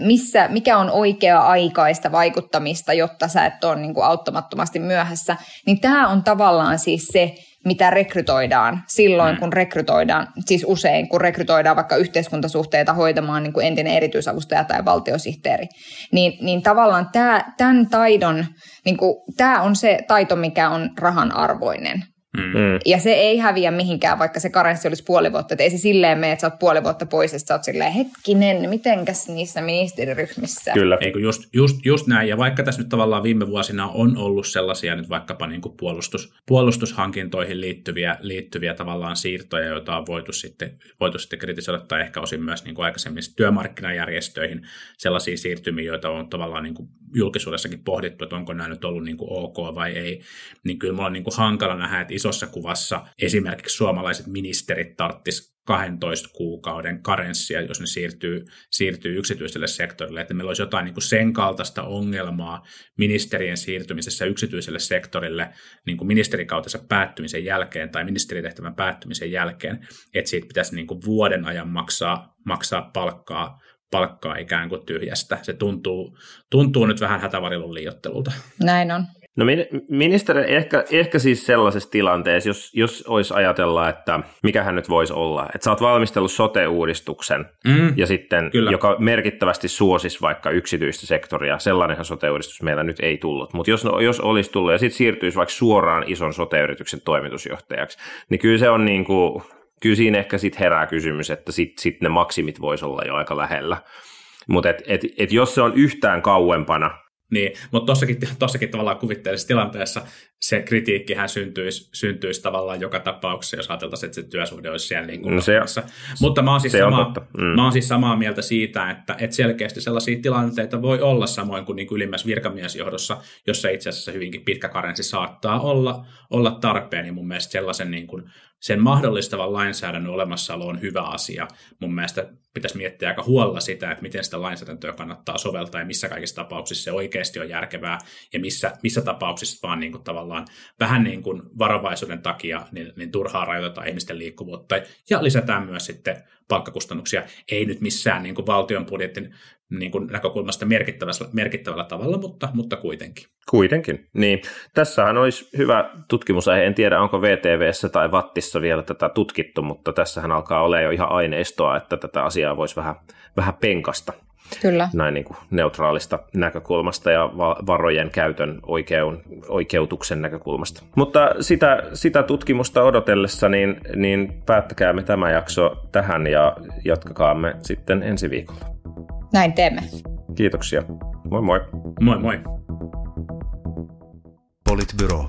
missä, 0.00 0.48
mikä 0.48 0.78
on 0.78 0.90
oikea-aikaista 0.90 2.12
vaikuttamista, 2.12 2.92
jotta 2.92 3.28
sä 3.28 3.46
et 3.46 3.64
ole 3.64 3.76
niin 3.76 3.94
kuin 3.94 4.04
auttamattomasti 4.04 4.78
myöhässä, 4.78 5.36
niin 5.66 5.80
tämä 5.80 6.08
on 6.08 6.24
tavallaan 6.24 6.78
siis 6.78 7.06
se, 7.06 7.34
mitä 7.68 7.90
rekrytoidaan 7.90 8.82
silloin, 8.86 9.34
mm. 9.34 9.40
kun 9.40 9.52
rekrytoidaan, 9.52 10.26
siis 10.40 10.64
usein, 10.66 11.08
kun 11.08 11.20
rekrytoidaan 11.20 11.76
vaikka 11.76 11.96
yhteiskuntasuhteita 11.96 12.92
hoitamaan 12.92 13.42
niin 13.42 13.52
kuin 13.52 13.66
entinen 13.66 13.94
erityisavustaja 13.94 14.64
tai 14.64 14.84
valtiosihteeri, 14.84 15.66
niin, 16.12 16.44
niin 16.44 16.62
tavallaan 16.62 17.08
tämä, 17.12 17.44
tämän 17.56 17.86
taidon, 17.90 18.46
niin 18.84 18.96
kuin, 18.96 19.14
tämä 19.36 19.62
on 19.62 19.76
se 19.76 19.98
taito, 20.08 20.36
mikä 20.36 20.70
on 20.70 20.90
rahan 20.98 21.32
arvoinen. 21.32 22.04
Mm. 22.36 22.42
mm. 22.42 22.78
Ja 22.86 22.98
se 22.98 23.12
ei 23.12 23.38
häviä 23.38 23.70
mihinkään, 23.70 24.18
vaikka 24.18 24.40
se 24.40 24.50
karenssi 24.50 24.88
olisi 24.88 25.04
puoli 25.04 25.32
vuotta. 25.32 25.54
Et 25.54 25.60
ei 25.60 25.70
se 25.70 25.78
silleen 25.78 26.18
mene, 26.18 26.32
että 26.32 26.40
sä 26.40 26.46
oot 26.46 26.58
puoli 26.58 26.84
vuotta 26.84 27.06
pois 27.06 27.32
ja 27.32 27.38
sä 27.38 27.54
oot 27.54 27.64
silleen, 27.64 27.92
hetkinen, 27.92 28.70
mitenkäs 28.70 29.28
niissä 29.28 29.60
ministeriryhmissä. 29.60 30.72
Kyllä. 30.72 30.98
Eikö 31.00 31.20
just, 31.20 31.42
just, 31.52 31.86
just 31.86 32.06
näin. 32.06 32.28
Ja 32.28 32.36
vaikka 32.36 32.62
tässä 32.62 32.80
nyt 32.82 32.88
tavallaan 32.88 33.22
viime 33.22 33.46
vuosina 33.46 33.88
on 33.88 34.16
ollut 34.16 34.46
sellaisia 34.46 34.96
nyt 34.96 35.08
vaikkapa 35.08 35.46
niin 35.46 35.60
kuin 35.60 35.76
puolustus, 35.76 36.34
puolustushankintoihin 36.46 37.60
liittyviä, 37.60 38.16
liittyviä 38.20 38.74
tavallaan 38.74 39.16
siirtoja, 39.16 39.68
joita 39.68 39.96
on 39.96 40.06
voitu 40.06 40.32
sitten, 40.32 40.78
voitu 41.00 41.18
sitten 41.18 41.38
kritisoida 41.38 41.80
tai 41.80 42.00
ehkä 42.00 42.20
osin 42.20 42.42
myös 42.42 42.64
niin 42.64 42.74
kuin 42.74 42.84
aikaisemmin 42.84 43.22
työmarkkinajärjestöihin 43.36 44.62
sellaisia 44.98 45.36
siirtymiä, 45.36 45.84
joita 45.84 46.10
on 46.10 46.28
tavallaan 46.28 46.62
niin 46.62 46.74
kuin 46.74 46.88
julkisuudessakin 47.14 47.84
pohdittu, 47.84 48.24
että 48.24 48.36
onko 48.36 48.52
nämä 48.52 48.68
nyt 48.68 48.84
ollut 48.84 49.04
niin 49.04 49.16
kuin 49.16 49.32
ok 49.32 49.74
vai 49.74 49.92
ei, 49.92 50.20
niin 50.64 50.78
kyllä 50.78 50.94
mulla 50.94 51.06
on 51.06 51.12
niin 51.12 51.24
kuin 51.24 51.36
hankala 51.36 51.76
nähdä, 51.76 52.00
että 52.00 52.14
isossa 52.14 52.46
kuvassa 52.46 53.06
esimerkiksi 53.22 53.76
suomalaiset 53.76 54.26
ministerit 54.26 54.96
tarttis 54.96 55.58
12 55.68 56.28
kuukauden 56.32 57.02
karenssia, 57.02 57.60
jos 57.60 57.80
ne 57.80 57.86
siirtyy, 57.86 58.44
siirtyy 58.70 59.18
yksityiselle 59.18 59.66
sektorille, 59.66 60.20
että 60.20 60.34
meillä 60.34 60.50
olisi 60.50 60.62
jotain 60.62 60.84
niin 60.84 60.94
kuin 60.94 61.04
sen 61.04 61.32
kaltaista 61.32 61.82
ongelmaa 61.82 62.66
ministerien 62.98 63.56
siirtymisessä 63.56 64.24
yksityiselle 64.24 64.78
sektorille 64.78 65.48
niin 65.86 65.96
kuin 65.96 66.08
ministerikautensa 66.08 66.78
päättymisen 66.88 67.44
jälkeen 67.44 67.90
tai 67.90 68.04
ministeritehtävän 68.04 68.74
päättymisen 68.74 69.32
jälkeen, 69.32 69.88
että 70.14 70.30
siitä 70.30 70.46
pitäisi 70.46 70.74
niin 70.74 70.86
kuin 70.86 71.00
vuoden 71.04 71.44
ajan 71.44 71.68
maksaa, 71.68 72.34
maksaa 72.44 72.90
palkkaa 72.94 73.58
palkkaa 73.90 74.36
ikään 74.36 74.68
kuin 74.68 74.86
tyhjästä. 74.86 75.38
Se 75.42 75.52
tuntuu, 75.52 76.18
tuntuu 76.50 76.86
nyt 76.86 77.00
vähän 77.00 77.20
hätävarilun 77.20 77.74
liiottelulta. 77.74 78.32
Näin 78.62 78.92
on. 78.92 79.04
No 79.38 79.44
ministeri, 79.88 80.54
ehkä, 80.54 80.84
ehkä 80.90 81.18
siis 81.18 81.46
sellaisessa 81.46 81.90
tilanteessa, 81.90 82.48
jos, 82.48 82.70
jos 82.74 83.04
olisi 83.08 83.34
ajatella, 83.34 83.88
että 83.88 84.20
mikähän 84.42 84.74
nyt 84.74 84.88
voisi 84.88 85.12
olla, 85.12 85.46
että 85.54 85.64
sä 85.64 85.70
oot 85.70 85.80
valmistellut 85.80 86.32
sote-uudistuksen 86.32 87.44
mm, 87.64 87.92
ja 87.96 88.06
sitten, 88.06 88.50
kyllä. 88.50 88.70
joka 88.70 88.96
merkittävästi 88.98 89.68
suosisi 89.68 90.20
vaikka 90.20 90.50
yksityistä 90.50 91.06
sektoria, 91.06 91.58
sellainenhan 91.58 92.04
sote-uudistus 92.04 92.62
meillä 92.62 92.82
nyt 92.82 93.00
ei 93.00 93.18
tullut, 93.18 93.52
mutta 93.52 93.70
jos, 93.70 93.86
jos 94.02 94.20
olisi 94.20 94.52
tullut 94.52 94.72
ja 94.72 94.78
sitten 94.78 94.96
siirtyisi 94.98 95.36
vaikka 95.36 95.54
suoraan 95.54 96.04
ison 96.06 96.34
sote-yrityksen 96.34 97.00
toimitusjohtajaksi, 97.00 97.98
niin 98.30 98.38
kyllä 98.38 98.58
se 98.58 98.70
on 98.70 98.84
niin 98.84 99.04
kuin, 99.04 99.42
kyllä 99.80 99.96
siinä 99.96 100.18
ehkä 100.18 100.38
sitten 100.38 100.58
herää 100.58 100.86
kysymys, 100.86 101.30
että 101.30 101.52
sitten 101.52 101.82
sit 101.82 102.00
ne 102.00 102.08
maksimit 102.08 102.60
voisi 102.60 102.84
olla 102.84 103.02
jo 103.06 103.14
aika 103.14 103.36
lähellä. 103.36 103.82
Mutta 104.48 104.70
et, 104.70 104.82
et, 104.86 105.00
et 105.18 105.32
jos 105.32 105.54
se 105.54 105.62
on 105.62 105.74
yhtään 105.74 106.22
kauempana, 106.22 106.90
niin, 107.30 107.52
mutta 107.72 107.86
tossakin, 107.86 108.18
tossakin 108.38 108.70
tavallaan 108.70 108.98
kuvitteellisessa 108.98 109.48
tilanteessa 109.48 110.02
se 110.40 110.62
kritiikkihän 110.62 111.28
syntyisi, 111.28 111.88
syntyisi 111.92 112.42
tavallaan 112.42 112.80
joka 112.80 113.00
tapauksessa, 113.00 113.56
jos 113.56 113.70
ajateltaisiin, 113.70 114.08
että 114.08 114.20
se 114.20 114.28
työsuhde 114.28 114.70
olisi 114.70 114.86
siellä 114.86 115.06
niin 115.06 115.22
kuin 115.22 115.34
no 115.34 115.40
se, 115.40 115.60
Mutta 116.20 116.42
mä 116.42 116.50
oon, 116.50 116.60
siis 116.60 116.72
samaa, 116.72 117.14
mm. 117.38 117.44
mä 117.44 117.62
oon 117.62 117.72
siis 117.72 117.88
samaa 117.88 118.16
mieltä 118.16 118.42
siitä, 118.42 118.90
että, 118.90 119.16
että 119.18 119.36
selkeästi 119.36 119.80
sellaisia 119.80 120.18
tilanteita 120.22 120.82
voi 120.82 121.00
olla 121.00 121.26
samoin 121.26 121.64
kuin, 121.64 121.76
niin 121.76 121.86
kuin 121.86 121.96
ylimmässä 121.96 122.26
virkamiesjohdossa, 122.26 123.16
jossa 123.46 123.68
itse 123.68 123.88
asiassa 123.88 124.12
hyvinkin 124.12 124.44
pitkä 124.44 124.68
karenssi 124.68 125.02
saattaa 125.02 125.60
olla, 125.60 126.06
olla 126.30 126.50
tarpeen, 126.50 127.04
niin 127.04 127.14
mun 127.14 127.28
mielestä 127.28 127.52
sellaisen 127.52 127.90
niin 127.90 128.06
kuin 128.06 128.24
sen 128.60 128.82
mahdollistavan 128.82 129.52
lainsäädännön 129.52 130.12
olemassaolo 130.12 130.66
on 130.66 130.80
hyvä 130.80 131.02
asia. 131.02 131.48
Mun 131.80 131.94
mielestä 131.94 132.32
pitäisi 132.54 132.76
miettiä 132.76 133.08
aika 133.08 133.22
huolella 133.22 133.60
sitä, 133.60 133.90
että 133.90 134.02
miten 134.02 134.24
sitä 134.24 134.42
lainsäädäntöä 134.42 134.92
kannattaa 134.92 135.38
soveltaa 135.38 135.80
ja 135.80 135.86
missä 135.86 136.08
kaikissa 136.08 136.36
tapauksissa 136.36 136.84
se 136.84 136.92
oikeasti 136.92 137.40
on 137.40 137.48
järkevää 137.48 137.98
ja 138.32 138.40
missä, 138.40 138.72
missä 138.82 139.02
tapauksissa 139.02 139.68
vaan 139.68 139.80
niin 139.80 139.92
kuin 139.92 140.04
tavallaan 140.28 140.46
vähän 140.80 141.04
niin 141.04 141.22
kuin 141.22 141.42
varovaisuuden 141.58 142.22
takia 142.22 142.66
niin, 142.72 142.92
niin 142.96 143.10
turhaa 143.10 143.44
rajoitetaan 143.44 143.88
ihmisten 143.88 144.18
liikkuvuutta 144.18 144.76
ja 145.10 145.22
lisätään 145.22 145.66
myös 145.66 145.86
sitten 145.86 146.16
palkkakustannuksia. 146.48 147.22
Ei 147.50 147.64
nyt 147.64 147.80
missään 147.80 148.22
niin 148.22 148.34
kuin 148.34 148.46
valtion 148.46 148.86
budjetin 148.86 149.34
niin 149.70 149.90
kuin 149.90 150.06
näkökulmasta 150.06 150.66
merkittävällä, 150.66 151.28
merkittävällä 151.32 151.84
tavalla, 151.84 152.18
mutta, 152.18 152.48
mutta 152.54 152.76
kuitenkin. 152.76 153.24
Kuitenkin, 153.50 154.08
niin. 154.12 154.42
Tässähän 154.74 155.16
olisi 155.16 155.48
hyvä 155.56 155.90
tutkimusaihe. 156.08 156.64
En 156.64 156.74
tiedä, 156.74 157.00
onko 157.00 157.22
VTVssä 157.22 157.88
tai 157.88 158.10
Vattissa 158.10 158.60
vielä 158.60 158.82
tätä 158.82 159.08
tutkittu, 159.08 159.62
mutta 159.62 159.92
tässähän 159.92 160.32
alkaa 160.32 160.62
olla 160.62 160.80
jo 160.80 160.90
ihan 160.90 161.12
aineistoa, 161.12 161.76
että 161.76 161.96
tätä 161.96 162.24
asiaa 162.24 162.56
voisi 162.56 162.76
vähän, 162.76 162.94
vähän 163.36 163.54
penkasta. 163.54 164.12
Kyllä. 164.62 164.88
Näin 164.94 165.14
niin 165.14 165.24
kuin 165.24 165.36
neutraalista 165.50 166.18
näkökulmasta 166.34 167.10
ja 167.10 167.30
varojen 167.66 168.10
käytön 168.10 168.60
oikeun, 168.66 169.22
oikeutuksen 169.48 170.22
näkökulmasta. 170.22 170.82
Mutta 170.96 171.34
sitä, 171.40 171.82
sitä 171.94 172.22
tutkimusta 172.22 172.82
odotellessa, 172.82 173.48
niin, 173.48 173.80
niin 173.96 174.42
päättäkäämme 174.46 175.02
tämä 175.02 175.30
jakso 175.30 175.76
tähän 175.92 176.26
ja 176.26 176.56
jatkakaamme 176.84 177.56
sitten 177.62 178.02
ensi 178.02 178.30
viikolla. 178.30 178.60
Näin 179.32 179.52
teemme. 179.52 179.82
Kiitoksia. 180.34 180.82
Moi 181.30 181.42
moi. 181.42 181.60
Moi 182.00 182.18
moi. 182.18 182.40
Politbyro. 184.64 185.28